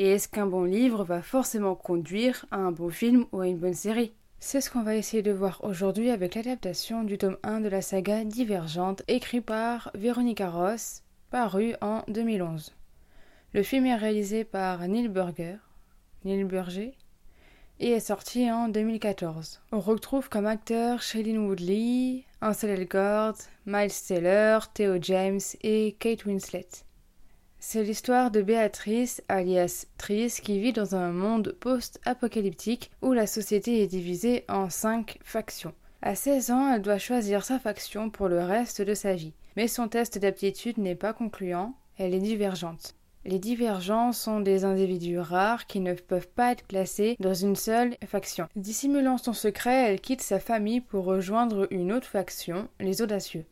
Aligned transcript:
Et 0.00 0.10
est-ce 0.10 0.28
qu'un 0.28 0.46
bon 0.46 0.64
livre 0.64 1.02
va 1.02 1.22
forcément 1.22 1.74
conduire 1.74 2.46
à 2.50 2.58
un 2.58 2.70
bon 2.70 2.88
film 2.88 3.26
ou 3.32 3.40
à 3.40 3.48
une 3.48 3.58
bonne 3.58 3.74
série? 3.74 4.12
C'est 4.38 4.60
ce 4.60 4.70
qu'on 4.70 4.84
va 4.84 4.94
essayer 4.94 5.22
de 5.24 5.32
voir 5.32 5.64
aujourd'hui 5.64 6.10
avec 6.10 6.36
l'adaptation 6.36 7.02
du 7.02 7.18
tome 7.18 7.36
1 7.42 7.60
de 7.60 7.68
la 7.68 7.82
saga 7.82 8.22
Divergente 8.22 9.02
écrit 9.08 9.40
par 9.40 9.90
Véronica 9.94 10.48
Ross 10.48 11.02
paru 11.30 11.74
en 11.80 12.02
2011. 12.06 12.74
Le 13.52 13.62
film 13.64 13.86
est 13.86 13.96
réalisé 13.96 14.44
par 14.44 14.86
Neil 14.86 15.08
Burger, 15.08 15.56
Neil 16.24 16.44
Burger, 16.44 16.92
et 17.80 17.90
est 17.90 18.00
sorti 18.00 18.50
en 18.52 18.68
2014. 18.68 19.60
On 19.72 19.80
retrouve 19.80 20.28
comme 20.28 20.46
acteurs 20.46 21.02
Shailene 21.02 21.38
Woodley, 21.38 22.24
Ansel 22.40 22.70
Elgort, 22.70 23.34
Miles 23.66 23.90
Taylor, 24.06 24.72
Theo 24.72 24.98
James 25.00 25.40
et 25.62 25.96
Kate 25.98 26.24
Winslet. 26.24 26.68
C'est 27.70 27.84
l'histoire 27.84 28.30
de 28.30 28.40
Béatrice, 28.40 29.22
alias 29.28 29.84
Tris, 29.98 30.32
qui 30.42 30.58
vit 30.58 30.72
dans 30.72 30.94
un 30.94 31.12
monde 31.12 31.54
post-apocalyptique 31.60 32.90
où 33.02 33.12
la 33.12 33.26
société 33.26 33.82
est 33.82 33.86
divisée 33.86 34.46
en 34.48 34.70
cinq 34.70 35.18
factions. 35.22 35.74
À 36.00 36.14
16 36.14 36.50
ans, 36.50 36.72
elle 36.72 36.80
doit 36.80 36.96
choisir 36.96 37.44
sa 37.44 37.58
faction 37.58 38.08
pour 38.08 38.28
le 38.28 38.42
reste 38.42 38.80
de 38.80 38.94
sa 38.94 39.12
vie. 39.12 39.34
Mais 39.54 39.68
son 39.68 39.86
test 39.86 40.16
d'aptitude 40.16 40.78
n'est 40.78 40.94
pas 40.94 41.12
concluant, 41.12 41.74
elle 41.98 42.14
est 42.14 42.20
divergente. 42.20 42.94
Les 43.26 43.38
divergents 43.38 44.12
sont 44.12 44.40
des 44.40 44.64
individus 44.64 45.18
rares 45.18 45.66
qui 45.66 45.80
ne 45.80 45.92
peuvent 45.92 46.26
pas 46.28 46.52
être 46.52 46.66
classés 46.68 47.16
dans 47.20 47.34
une 47.34 47.54
seule 47.54 47.98
faction. 48.06 48.48
Dissimulant 48.56 49.18
son 49.18 49.34
secret, 49.34 49.90
elle 49.92 50.00
quitte 50.00 50.22
sa 50.22 50.40
famille 50.40 50.80
pour 50.80 51.04
rejoindre 51.04 51.68
une 51.70 51.92
autre 51.92 52.08
faction, 52.08 52.66
les 52.80 53.02
audacieux. 53.02 53.44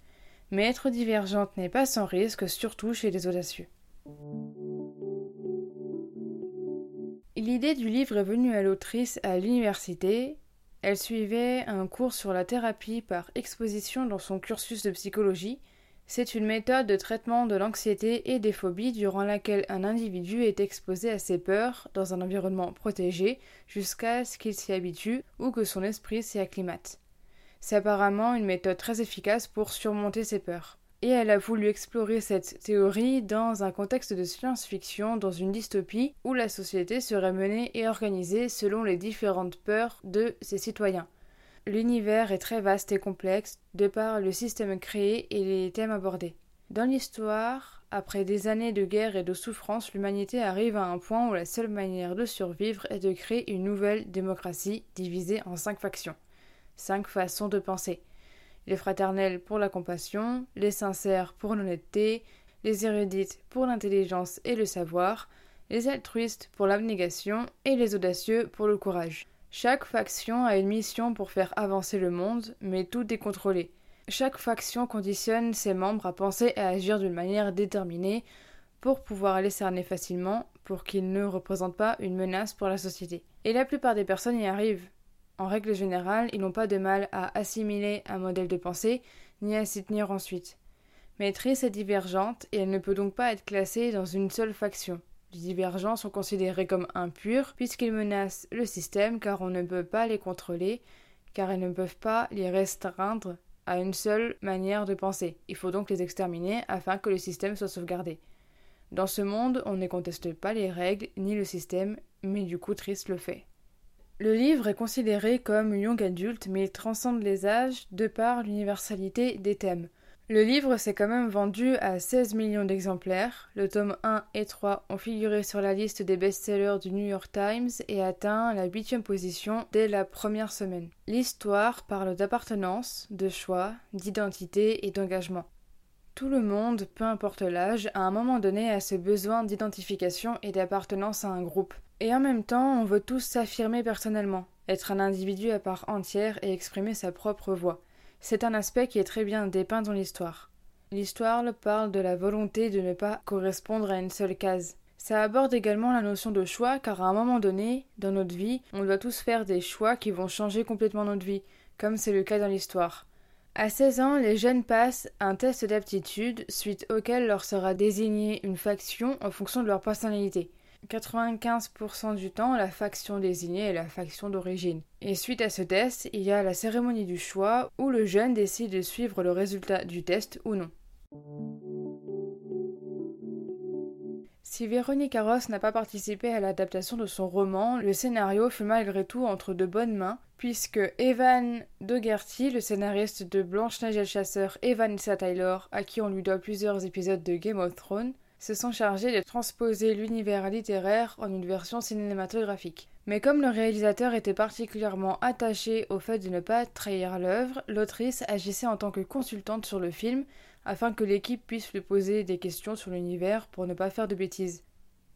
Mais 0.50 0.64
être 0.64 0.88
divergente 0.88 1.54
n'est 1.58 1.69
pas 1.69 1.84
sans 1.84 2.06
risque, 2.06 2.48
surtout 2.48 2.94
chez 2.94 3.10
les 3.10 3.26
audacieux. 3.26 3.66
L'idée 7.36 7.74
du 7.74 7.88
livre 7.88 8.16
est 8.16 8.24
venue 8.24 8.54
à 8.54 8.62
l'autrice 8.62 9.20
à 9.22 9.38
l'université. 9.38 10.38
Elle 10.82 10.96
suivait 10.96 11.64
un 11.66 11.86
cours 11.86 12.12
sur 12.12 12.32
la 12.32 12.44
thérapie 12.44 13.02
par 13.02 13.30
exposition 13.34 14.06
dans 14.06 14.18
son 14.18 14.38
cursus 14.38 14.82
de 14.82 14.90
psychologie 14.90 15.60
c'est 16.08 16.36
une 16.36 16.46
méthode 16.46 16.86
de 16.86 16.94
traitement 16.94 17.46
de 17.46 17.56
l'anxiété 17.56 18.30
et 18.32 18.38
des 18.38 18.52
phobies 18.52 18.92
durant 18.92 19.24
laquelle 19.24 19.66
un 19.68 19.82
individu 19.82 20.44
est 20.44 20.60
exposé 20.60 21.10
à 21.10 21.18
ses 21.18 21.36
peurs 21.36 21.88
dans 21.94 22.14
un 22.14 22.20
environnement 22.20 22.72
protégé 22.72 23.41
jusqu'à 23.66 24.24
ce 24.24 24.38
qu'il 24.38 24.54
s'y 24.54 24.72
habitue 24.72 25.24
ou 25.41 25.50
que 25.50 25.64
son 25.64 25.82
esprit 25.82 26.22
s'y 26.22 26.38
acclimate. 26.38 27.00
C'est 27.60 27.76
apparemment 27.76 28.34
une 28.34 28.44
méthode 28.44 28.76
très 28.76 29.00
efficace 29.00 29.48
pour 29.48 29.70
surmonter 29.70 30.22
ses 30.22 30.38
peurs. 30.38 30.78
Elle 31.10 31.30
a 31.30 31.38
voulu 31.38 31.68
explorer 31.68 32.20
cette 32.20 32.58
théorie 32.60 33.22
dans 33.22 33.62
un 33.62 33.70
contexte 33.70 34.12
de 34.12 34.24
science-fiction, 34.24 35.16
dans 35.16 35.30
une 35.30 35.52
dystopie 35.52 36.14
où 36.24 36.34
la 36.34 36.48
société 36.48 37.00
serait 37.00 37.32
menée 37.32 37.70
et 37.74 37.86
organisée 37.86 38.48
selon 38.48 38.82
les 38.82 38.96
différentes 38.96 39.56
peurs 39.56 40.00
de 40.02 40.34
ses 40.40 40.58
citoyens. 40.58 41.06
L'univers 41.66 42.32
est 42.32 42.38
très 42.38 42.60
vaste 42.60 42.90
et 42.90 42.98
complexe 42.98 43.58
de 43.74 43.86
par 43.86 44.20
le 44.20 44.32
système 44.32 44.78
créé 44.81 45.26
et 45.31 45.44
les 45.44 45.70
thèmes 45.70 45.92
abordés. 45.92 46.34
Dans 46.70 46.84
l'histoire, 46.84 47.84
après 47.92 48.25
des 48.25 48.48
années 48.48 48.72
de 48.72 48.84
guerre 48.84 49.14
et 49.14 49.22
de 49.22 49.34
souffrance, 49.34 49.92
l'humanité 49.92 50.42
arrive 50.42 50.76
à 50.76 50.86
un 50.86 50.98
point 50.98 51.28
où 51.28 51.34
la 51.34 51.44
seule 51.44 51.69
manière 51.69 52.16
de 52.16 52.25
survivre 52.25 52.84
est 52.91 52.98
de 52.98 53.12
créer 53.12 53.52
une 53.52 53.64
nouvelle 53.64 54.10
démocratie 54.10 54.84
divisée 54.97 55.41
en 55.47 55.56
cinq 55.56 55.78
factions. 55.78 56.16
Cinq 56.76 57.06
façons 57.06 57.48
de 57.48 57.60
penser. 57.60 58.02
Les 58.66 58.77
fraternels 58.77 59.41
pour 59.41 59.59
la 59.59 59.69
compassion, 59.69 60.47
les 60.56 60.71
sincères 60.71 61.34
pour 61.34 61.54
l'honnêteté, 61.54 62.25
les 62.65 62.84
érudites 62.84 63.38
pour 63.49 63.66
l'intelligence 63.66 64.41
et 64.44 64.56
le 64.56 64.66
savoir, 64.66 65.28
les 65.71 65.88
altruistes 65.88 66.50
pour 66.56 66.66
l'abnégation 66.66 67.47
et 67.65 67.76
les 67.76 67.94
audacieux 67.94 68.49
pour 68.49 68.66
le 68.66 68.76
courage. 68.76 69.28
Chaque 69.50 69.84
faction 69.84 70.44
a 70.44 70.56
une 70.56 70.66
mission 70.66 71.15
pour 71.15 71.31
faire 71.31 71.53
avancer 71.56 71.99
le 71.99 72.10
monde, 72.10 72.56
mais 72.60 72.84
tout 72.84 73.12
est 73.12 73.19
contrôlé. 73.19 73.71
Chaque 74.09 74.37
faction 74.37 74.87
conditionne 74.87 75.55
ses 75.55 75.75
membres 75.75 76.06
à 76.06 76.15
penser 76.15 76.53
et 76.56 76.60
à 76.60 76.69
agir 76.69 76.99
d'une 76.99 77.12
manière 77.12 77.53
déterminée 77.53 78.25
pour 78.81 79.03
pouvoir 79.03 79.41
les 79.41 79.50
cerner 79.50 79.82
facilement, 79.82 80.49
pour 80.65 80.84
qu'ils 80.84 81.10
ne 81.10 81.25
représentent 81.25 81.76
pas 81.76 81.97
une 82.00 82.16
menace 82.16 82.53
pour 82.53 82.69
la 82.69 82.78
société. 82.78 83.25
Et 83.44 83.53
la 83.53 83.65
plupart 83.65 83.94
des 83.94 84.05
personnes 84.05 84.38
y 84.38 84.47
arrivent. 84.47 84.88
En 85.38 85.48
règle 85.48 85.74
générale, 85.74 86.30
ils 86.32 86.41
n'ont 86.41 86.52
pas 86.52 86.66
de 86.66 86.78
mal 86.78 87.08
à 87.12 87.36
assimiler 87.38 88.02
un 88.06 88.19
modèle 88.19 88.48
de 88.48 88.56
pensée, 88.56 89.02
ni 89.42 89.54
à 89.54 89.66
s'y 89.66 89.84
tenir 89.84 90.10
ensuite. 90.10 90.58
Mais 91.19 91.32
Triss 91.32 91.62
est 91.62 91.70
divergente 91.70 92.47
et 92.52 92.58
elle 92.60 92.70
ne 92.70 92.78
peut 92.78 92.94
donc 92.94 93.14
pas 93.14 93.32
être 93.32 93.44
classée 93.44 93.92
dans 93.92 94.04
une 94.04 94.30
seule 94.30 94.54
faction. 94.54 95.00
Les 95.32 95.41
divergents 95.41 95.96
sont 95.96 96.10
considérés 96.10 96.66
comme 96.66 96.86
impurs 96.94 97.54
puisqu'ils 97.54 97.92
menacent 97.92 98.46
le 98.50 98.64
système 98.64 99.20
car 99.20 99.42
on 99.42 99.50
ne 99.50 99.62
peut 99.62 99.84
pas 99.84 100.06
les 100.06 100.19
contrôler, 100.19 100.80
car 101.34 101.50
elles 101.50 101.60
ne 101.60 101.72
peuvent 101.72 101.96
pas 101.96 102.28
les 102.30 102.50
restreindre 102.50 103.36
à 103.66 103.78
une 103.78 103.94
seule 103.94 104.36
manière 104.41 104.84
de 104.84 104.94
penser. 104.94 105.36
Il 105.48 105.56
faut 105.56 105.70
donc 105.70 105.91
les 105.91 106.00
exterminer 106.00 106.62
afin 106.69 106.96
que 106.96 107.10
le 107.10 107.19
système 107.19 107.56
soit 107.56 107.69
sauvegardé. 107.69 108.20
Dans 108.92 109.08
ce 109.08 109.20
monde, 109.20 109.62
on 109.66 109.75
ne 109.75 109.86
conteste 109.86 110.32
pas 110.32 110.54
les 110.54 110.70
règles 110.70 111.08
ni 111.16 111.34
le 111.34 111.44
système, 111.44 111.98
mais 112.22 112.44
du 112.44 112.58
coup 112.58 112.75
Triss 112.75 113.08
le 113.08 113.16
fait. 113.16 113.44
Le 114.19 114.32
livre 114.32 114.66
est 114.69 114.75
considéré 114.75 115.41
comme 115.41 115.75
young 115.75 116.03
adulte, 116.03 116.47
mais 116.49 116.65
il 116.65 116.71
transcende 116.71 117.22
les 117.22 117.44
âges 117.44 117.87
de 117.91 118.06
par 118.06 118.43
l'universalité 118.43 119.37
des 119.37 119.56
thèmes. 119.56 119.88
Le 120.31 120.43
livre 120.43 120.78
s'est 120.78 120.94
quand 120.94 121.06
même 121.06 121.28
vendu 121.28 121.77
à 121.77 121.99
16 121.99 122.34
millions 122.34 122.65
d'exemplaires. 122.65 123.50
Le 123.55 123.69
tome 123.69 123.97
1 124.03 124.25
et 124.32 124.47
3 124.47 124.87
ont 124.88 124.97
figuré 124.97 125.43
sur 125.43 125.60
la 125.60 125.75
liste 125.75 126.00
des 126.00 126.16
best-sellers 126.16 126.78
du 126.81 126.93
New 126.93 127.06
York 127.06 127.31
Times 127.31 127.69
et 127.88 128.03
atteint 128.03 128.55
la 128.55 128.65
huitième 128.65 129.03
position 129.03 129.66
dès 129.71 129.87
la 129.87 130.06
première 130.06 130.50
semaine. 130.50 130.88
L'histoire 131.06 131.84
parle 131.84 132.16
d'appartenance, 132.16 133.06
de 133.10 133.28
choix, 133.28 133.75
d'identité 133.93 134.87
et 134.87 134.91
d'engagement. 134.91 135.44
Tout 136.15 136.31
le 136.31 136.41
monde, 136.41 136.88
peu 136.94 137.05
importe 137.05 137.43
l'âge, 137.43 137.91
à 137.93 138.00
un 138.00 138.10
moment 138.10 138.38
donné 138.38 138.71
a 138.71 138.81
ce 138.81 138.94
besoin 138.94 139.44
d'identification 139.44 140.38
et 140.43 140.53
d'appartenance 140.53 141.25
à 141.25 141.28
un 141.28 141.43
groupe. 141.43 141.75
Et 142.00 142.14
en 142.14 142.20
même 142.20 142.44
temps, 142.44 142.80
on 142.80 142.84
veut 142.84 143.00
tous 143.00 143.20
s'affirmer 143.20 143.82
personnellement, 143.82 144.46
être 144.68 144.92
un 144.92 145.00
individu 145.00 145.50
à 145.50 145.58
part 145.58 145.84
entière 145.88 146.38
et 146.42 146.52
exprimer 146.52 146.92
sa 146.92 147.10
propre 147.10 147.54
voix. 147.54 147.80
C'est 148.20 148.44
un 148.44 148.52
aspect 148.52 148.86
qui 148.86 148.98
est 148.98 149.04
très 149.04 149.24
bien 149.24 149.46
dépeint 149.46 149.82
dans 149.82 149.92
l'histoire. 149.92 150.50
L'histoire 150.92 151.42
parle 151.54 151.90
de 151.90 152.00
la 152.00 152.14
volonté 152.14 152.70
de 152.70 152.80
ne 152.80 152.92
pas 152.92 153.22
correspondre 153.24 153.90
à 153.90 153.98
une 153.98 154.10
seule 154.10 154.36
case. 154.36 154.76
Ça 154.98 155.22
aborde 155.22 155.54
également 155.54 155.92
la 155.92 156.02
notion 156.02 156.30
de 156.30 156.44
choix 156.44 156.78
car 156.78 157.00
à 157.00 157.06
un 157.06 157.12
moment 157.14 157.40
donné, 157.40 157.86
dans 157.96 158.12
notre 158.12 158.34
vie, 158.34 158.60
on 158.72 158.84
doit 158.84 158.98
tous 158.98 159.20
faire 159.20 159.44
des 159.44 159.60
choix 159.60 159.96
qui 159.96 160.10
vont 160.10 160.28
changer 160.28 160.64
complètement 160.64 161.04
notre 161.04 161.24
vie, 161.24 161.42
comme 161.78 161.96
c'est 161.96 162.12
le 162.12 162.24
cas 162.24 162.38
dans 162.38 162.48
l'histoire. 162.48 163.06
À 163.54 163.70
16 163.70 164.00
ans, 164.00 164.16
les 164.16 164.36
jeunes 164.36 164.64
passent 164.64 165.08
un 165.18 165.34
test 165.34 165.64
d'aptitude 165.64 166.44
suite 166.48 166.86
auquel 166.90 167.26
leur 167.26 167.44
sera 167.44 167.72
désignée 167.72 168.44
une 168.44 168.58
faction 168.58 169.16
en 169.22 169.30
fonction 169.30 169.62
de 169.62 169.68
leur 169.68 169.80
personnalité. 169.80 170.50
95% 170.88 172.14
du 172.14 172.31
temps, 172.31 172.56
la 172.56 172.69
faction 172.69 173.19
désignée 173.19 173.66
est 173.69 173.72
la 173.72 173.87
faction 173.87 174.31
d'origine. 174.31 174.82
Et 175.00 175.14
suite 175.14 175.40
à 175.40 175.50
ce 175.50 175.62
test, 175.62 176.08
il 176.12 176.22
y 176.22 176.32
a 176.32 176.43
la 176.43 176.55
cérémonie 176.55 177.05
du 177.05 177.19
choix 177.19 177.70
où 177.78 177.90
le 177.90 178.06
jeune 178.06 178.34
décide 178.34 178.70
de 178.70 178.82
suivre 178.82 179.22
le 179.22 179.32
résultat 179.32 179.84
du 179.84 180.02
test 180.02 180.40
ou 180.44 180.55
non. 180.55 180.70
Si 184.43 184.66
Véronique 184.66 185.19
Ross 185.20 185.50
n'a 185.50 185.58
pas 185.58 185.72
participé 185.72 186.32
à 186.32 186.40
l'adaptation 186.40 186.96
de 186.96 187.05
son 187.05 187.28
roman, 187.28 187.76
le 187.76 187.93
scénario 187.93 188.49
fut 188.49 188.64
malgré 188.64 189.05
tout 189.05 189.26
entre 189.26 189.52
de 189.52 189.66
bonnes 189.66 189.96
mains, 189.96 190.19
puisque 190.38 190.81
Evan 190.96 191.62
Dougherty, 191.82 192.50
le 192.50 192.61
scénariste 192.61 193.25
de 193.25 193.43
Blanche-Neige 193.43 193.99
et 193.99 194.05
chasseur, 194.06 194.56
et 194.62 194.72
Vanessa 194.72 195.16
Taylor, 195.16 195.69
à 195.72 195.82
qui 195.82 196.00
on 196.00 196.08
lui 196.08 196.22
doit 196.22 196.38
plusieurs 196.38 196.87
épisodes 196.87 197.22
de 197.22 197.37
Game 197.37 197.58
of 197.58 197.75
Thrones, 197.75 198.14
se 198.38 198.55
sont 198.55 198.73
chargés 198.73 199.17
de 199.17 199.23
transposer 199.23 199.94
l'univers 199.94 200.50
littéraire 200.50 201.15
en 201.19 201.33
une 201.33 201.47
version 201.47 201.81
cinématographique. 201.81 202.88
Mais 203.06 203.21
comme 203.21 203.41
le 203.41 203.49
réalisateur 203.49 204.15
était 204.15 204.35
particulièrement 204.35 205.19
attaché 205.21 205.87
au 205.91 205.99
fait 205.99 206.19
de 206.19 206.29
ne 206.29 206.41
pas 206.41 206.67
trahir 206.67 207.19
l'œuvre, 207.19 207.62
l'autrice 207.69 208.25
agissait 208.29 208.67
en 208.67 208.77
tant 208.77 208.91
que 208.91 209.00
consultante 209.00 209.65
sur 209.65 209.79
le 209.79 209.91
film 209.91 210.25
afin 210.65 210.93
que 210.93 211.05
l'équipe 211.05 211.47
puisse 211.47 211.73
lui 211.73 211.81
poser 211.81 212.25
des 212.25 212.38
questions 212.38 212.75
sur 212.75 212.91
l'univers 212.91 213.47
pour 213.47 213.67
ne 213.67 213.75
pas 213.75 213.91
faire 213.91 214.09
de 214.09 214.17
bêtises. 214.17 214.65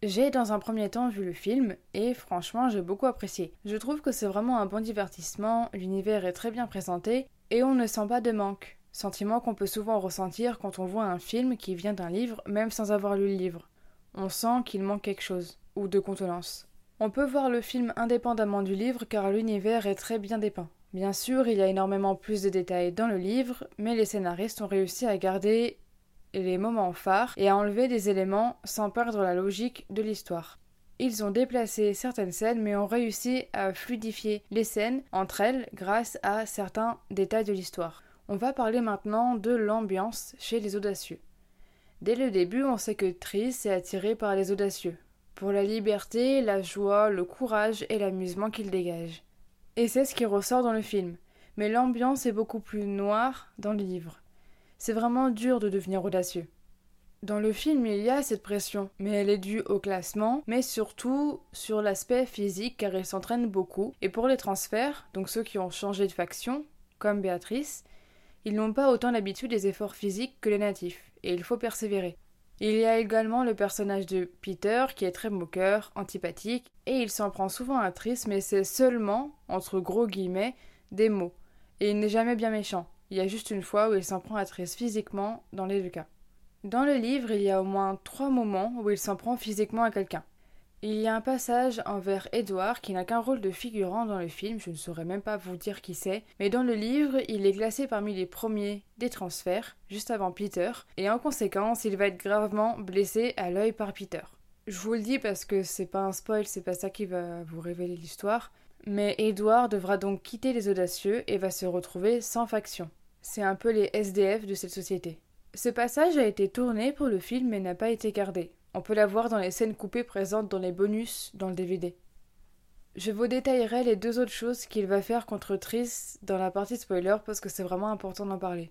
J'ai 0.02 0.30
dans 0.30 0.52
un 0.52 0.58
premier 0.58 0.88
temps 0.88 1.10
vu 1.10 1.24
le 1.24 1.34
film 1.34 1.76
et 1.92 2.14
franchement 2.14 2.70
j'ai 2.70 2.80
beaucoup 2.80 3.06
apprécié. 3.06 3.52
Je 3.66 3.76
trouve 3.76 4.00
que 4.00 4.12
c'est 4.12 4.26
vraiment 4.26 4.58
un 4.58 4.66
bon 4.66 4.80
divertissement, 4.80 5.68
l'univers 5.74 6.24
est 6.24 6.32
très 6.32 6.50
bien 6.50 6.66
présenté 6.66 7.26
et 7.50 7.62
on 7.62 7.74
ne 7.74 7.86
sent 7.86 8.06
pas 8.08 8.22
de 8.22 8.32
manque. 8.32 8.78
Sentiment 8.92 9.40
qu'on 9.40 9.54
peut 9.54 9.66
souvent 9.66 10.00
ressentir 10.00 10.58
quand 10.58 10.78
on 10.78 10.84
voit 10.84 11.04
un 11.04 11.18
film 11.18 11.56
qui 11.56 11.74
vient 11.74 11.92
d'un 11.92 12.10
livre 12.10 12.42
même 12.46 12.70
sans 12.70 12.92
avoir 12.92 13.14
lu 13.14 13.28
le 13.28 13.34
livre. 13.34 13.68
On 14.14 14.28
sent 14.28 14.62
qu'il 14.66 14.82
manque 14.82 15.02
quelque 15.02 15.22
chose, 15.22 15.58
ou 15.76 15.86
de 15.86 16.00
contenance. 16.00 16.66
On 16.98 17.10
peut 17.10 17.24
voir 17.24 17.48
le 17.48 17.60
film 17.60 17.92
indépendamment 17.96 18.62
du 18.62 18.74
livre 18.74 19.04
car 19.04 19.30
l'univers 19.30 19.86
est 19.86 19.94
très 19.94 20.18
bien 20.18 20.38
dépeint. 20.38 20.68
Bien 20.92 21.12
sûr, 21.12 21.46
il 21.46 21.58
y 21.58 21.62
a 21.62 21.68
énormément 21.68 22.16
plus 22.16 22.42
de 22.42 22.48
détails 22.48 22.92
dans 22.92 23.06
le 23.06 23.16
livre, 23.16 23.68
mais 23.78 23.94
les 23.94 24.04
scénaristes 24.04 24.60
ont 24.60 24.66
réussi 24.66 25.06
à 25.06 25.16
garder 25.16 25.78
les 26.34 26.58
moments 26.58 26.92
phares 26.92 27.32
et 27.36 27.48
à 27.48 27.56
enlever 27.56 27.86
des 27.86 28.10
éléments 28.10 28.56
sans 28.64 28.90
perdre 28.90 29.22
la 29.22 29.34
logique 29.34 29.86
de 29.90 30.02
l'histoire. 30.02 30.58
Ils 30.98 31.24
ont 31.24 31.30
déplacé 31.30 31.94
certaines 31.94 32.32
scènes 32.32 32.60
mais 32.60 32.76
ont 32.76 32.86
réussi 32.86 33.44
à 33.52 33.72
fluidifier 33.72 34.42
les 34.50 34.64
scènes 34.64 35.02
entre 35.12 35.40
elles 35.40 35.68
grâce 35.72 36.18
à 36.22 36.44
certains 36.44 36.98
détails 37.10 37.44
de 37.44 37.52
l'histoire. 37.52 38.02
On 38.32 38.36
va 38.36 38.52
parler 38.52 38.80
maintenant 38.80 39.34
de 39.34 39.50
l'ambiance 39.50 40.36
chez 40.38 40.60
les 40.60 40.76
audacieux. 40.76 41.18
Dès 42.00 42.14
le 42.14 42.30
début, 42.30 42.62
on 42.62 42.76
sait 42.76 42.94
que 42.94 43.10
Triss 43.10 43.66
est 43.66 43.72
attiré 43.72 44.14
par 44.14 44.36
les 44.36 44.52
audacieux, 44.52 44.96
pour 45.34 45.50
la 45.50 45.64
liberté, 45.64 46.40
la 46.40 46.62
joie, 46.62 47.10
le 47.10 47.24
courage 47.24 47.84
et 47.88 47.98
l'amusement 47.98 48.52
qu'ils 48.52 48.70
dégagent. 48.70 49.24
Et 49.74 49.88
c'est 49.88 50.04
ce 50.04 50.14
qui 50.14 50.26
ressort 50.26 50.62
dans 50.62 50.72
le 50.72 50.80
film. 50.80 51.16
Mais 51.56 51.68
l'ambiance 51.68 52.24
est 52.24 52.30
beaucoup 52.30 52.60
plus 52.60 52.84
noire 52.84 53.48
dans 53.58 53.72
le 53.72 53.82
livre. 53.82 54.20
C'est 54.78 54.92
vraiment 54.92 55.30
dur 55.30 55.58
de 55.58 55.68
devenir 55.68 56.04
audacieux. 56.04 56.46
Dans 57.24 57.40
le 57.40 57.52
film, 57.52 57.84
il 57.84 58.00
y 58.00 58.10
a 58.10 58.22
cette 58.22 58.44
pression, 58.44 58.90
mais 59.00 59.10
elle 59.10 59.28
est 59.28 59.38
due 59.38 59.62
au 59.62 59.80
classement, 59.80 60.44
mais 60.46 60.62
surtout 60.62 61.40
sur 61.52 61.82
l'aspect 61.82 62.26
physique 62.26 62.76
car 62.76 62.94
il 62.94 63.04
s'entraîne 63.04 63.48
beaucoup. 63.48 63.92
Et 64.02 64.08
pour 64.08 64.28
les 64.28 64.36
transferts, 64.36 65.08
donc 65.14 65.28
ceux 65.28 65.42
qui 65.42 65.58
ont 65.58 65.70
changé 65.70 66.06
de 66.06 66.12
faction, 66.12 66.64
comme 67.00 67.22
Béatrice, 67.22 67.82
ils 68.44 68.54
n'ont 68.54 68.72
pas 68.72 68.90
autant 68.90 69.10
l'habitude 69.10 69.50
des 69.50 69.66
efforts 69.66 69.94
physiques 69.94 70.36
que 70.40 70.48
les 70.48 70.58
natifs, 70.58 71.12
et 71.22 71.34
il 71.34 71.44
faut 71.44 71.56
persévérer. 71.56 72.16
Il 72.60 72.74
y 72.74 72.84
a 72.84 72.98
également 72.98 73.42
le 73.42 73.54
personnage 73.54 74.06
de 74.06 74.30
Peter 74.42 74.86
qui 74.94 75.06
est 75.06 75.12
très 75.12 75.30
moqueur, 75.30 75.92
antipathique, 75.94 76.66
et 76.86 76.98
il 76.98 77.10
s'en 77.10 77.30
prend 77.30 77.48
souvent 77.48 77.78
à 77.78 77.90
Triss, 77.90 78.26
mais 78.26 78.40
c'est 78.40 78.64
seulement, 78.64 79.34
entre 79.48 79.80
gros 79.80 80.06
guillemets, 80.06 80.54
des 80.92 81.08
mots, 81.08 81.32
et 81.80 81.90
il 81.90 81.98
n'est 81.98 82.08
jamais 82.08 82.36
bien 82.36 82.50
méchant. 82.50 82.86
Il 83.10 83.16
y 83.16 83.20
a 83.20 83.26
juste 83.26 83.50
une 83.50 83.62
fois 83.62 83.88
où 83.88 83.94
il 83.94 84.04
s'en 84.04 84.20
prend 84.20 84.36
à 84.36 84.44
Triss 84.44 84.74
physiquement 84.74 85.42
dans 85.52 85.66
les 85.66 85.82
deux 85.82 85.88
cas. 85.88 86.06
Dans 86.62 86.84
le 86.84 86.96
livre, 86.96 87.30
il 87.30 87.42
y 87.42 87.50
a 87.50 87.62
au 87.62 87.64
moins 87.64 87.98
trois 88.04 88.28
moments 88.28 88.74
où 88.82 88.90
il 88.90 88.98
s'en 88.98 89.16
prend 89.16 89.38
physiquement 89.38 89.82
à 89.82 89.90
quelqu'un. 89.90 90.22
Il 90.82 90.94
y 90.94 91.08
a 91.08 91.14
un 91.14 91.20
passage 91.20 91.82
envers 91.84 92.26
Edward 92.32 92.80
qui 92.80 92.94
n'a 92.94 93.04
qu'un 93.04 93.20
rôle 93.20 93.42
de 93.42 93.50
figurant 93.50 94.06
dans 94.06 94.18
le 94.18 94.28
film, 94.28 94.58
je 94.58 94.70
ne 94.70 94.76
saurais 94.76 95.04
même 95.04 95.20
pas 95.20 95.36
vous 95.36 95.56
dire 95.56 95.82
qui 95.82 95.92
c'est, 95.92 96.22
mais 96.38 96.48
dans 96.48 96.62
le 96.62 96.72
livre, 96.72 97.18
il 97.28 97.44
est 97.44 97.52
classé 97.52 97.86
parmi 97.86 98.14
les 98.14 98.24
premiers 98.24 98.82
des 98.96 99.10
transferts, 99.10 99.76
juste 99.90 100.10
avant 100.10 100.32
Peter, 100.32 100.72
et 100.96 101.10
en 101.10 101.18
conséquence, 101.18 101.84
il 101.84 101.98
va 101.98 102.06
être 102.06 102.16
gravement 102.16 102.78
blessé 102.78 103.34
à 103.36 103.50
l'œil 103.50 103.72
par 103.72 103.92
Peter. 103.92 104.22
Je 104.68 104.78
vous 104.78 104.94
le 104.94 105.00
dis 105.00 105.18
parce 105.18 105.44
que 105.44 105.62
c'est 105.62 105.84
pas 105.84 106.00
un 106.00 106.12
spoil, 106.12 106.46
c'est 106.46 106.64
pas 106.64 106.72
ça 106.72 106.88
qui 106.88 107.04
va 107.04 107.42
vous 107.42 107.60
révéler 107.60 107.96
l'histoire, 107.96 108.50
mais 108.86 109.14
Edward 109.18 109.70
devra 109.70 109.98
donc 109.98 110.22
quitter 110.22 110.54
les 110.54 110.70
audacieux 110.70 111.30
et 111.30 111.36
va 111.36 111.50
se 111.50 111.66
retrouver 111.66 112.22
sans 112.22 112.46
faction. 112.46 112.88
C'est 113.20 113.42
un 113.42 113.54
peu 113.54 113.70
les 113.70 113.90
SDF 113.92 114.46
de 114.46 114.54
cette 114.54 114.70
société. 114.70 115.18
Ce 115.52 115.68
passage 115.68 116.16
a 116.16 116.26
été 116.26 116.48
tourné 116.48 116.92
pour 116.92 117.08
le 117.08 117.18
film 117.18 117.50
mais 117.50 117.60
n'a 117.60 117.74
pas 117.74 117.90
été 117.90 118.12
gardé. 118.12 118.50
On 118.72 118.82
peut 118.82 118.94
la 118.94 119.06
voir 119.06 119.28
dans 119.28 119.38
les 119.38 119.50
scènes 119.50 119.74
coupées 119.74 120.04
présentes 120.04 120.48
dans 120.48 120.60
les 120.60 120.70
bonus 120.70 121.32
dans 121.34 121.48
le 121.48 121.56
DVD. 121.56 121.96
Je 122.94 123.10
vous 123.10 123.26
détaillerai 123.26 123.82
les 123.82 123.96
deux 123.96 124.20
autres 124.20 124.30
choses 124.30 124.66
qu'il 124.66 124.86
va 124.86 125.02
faire 125.02 125.26
contre 125.26 125.56
Triss 125.56 126.20
dans 126.22 126.38
la 126.38 126.52
partie 126.52 126.76
spoiler 126.76 127.16
parce 127.26 127.40
que 127.40 127.48
c'est 127.48 127.64
vraiment 127.64 127.90
important 127.90 128.26
d'en 128.26 128.38
parler. 128.38 128.70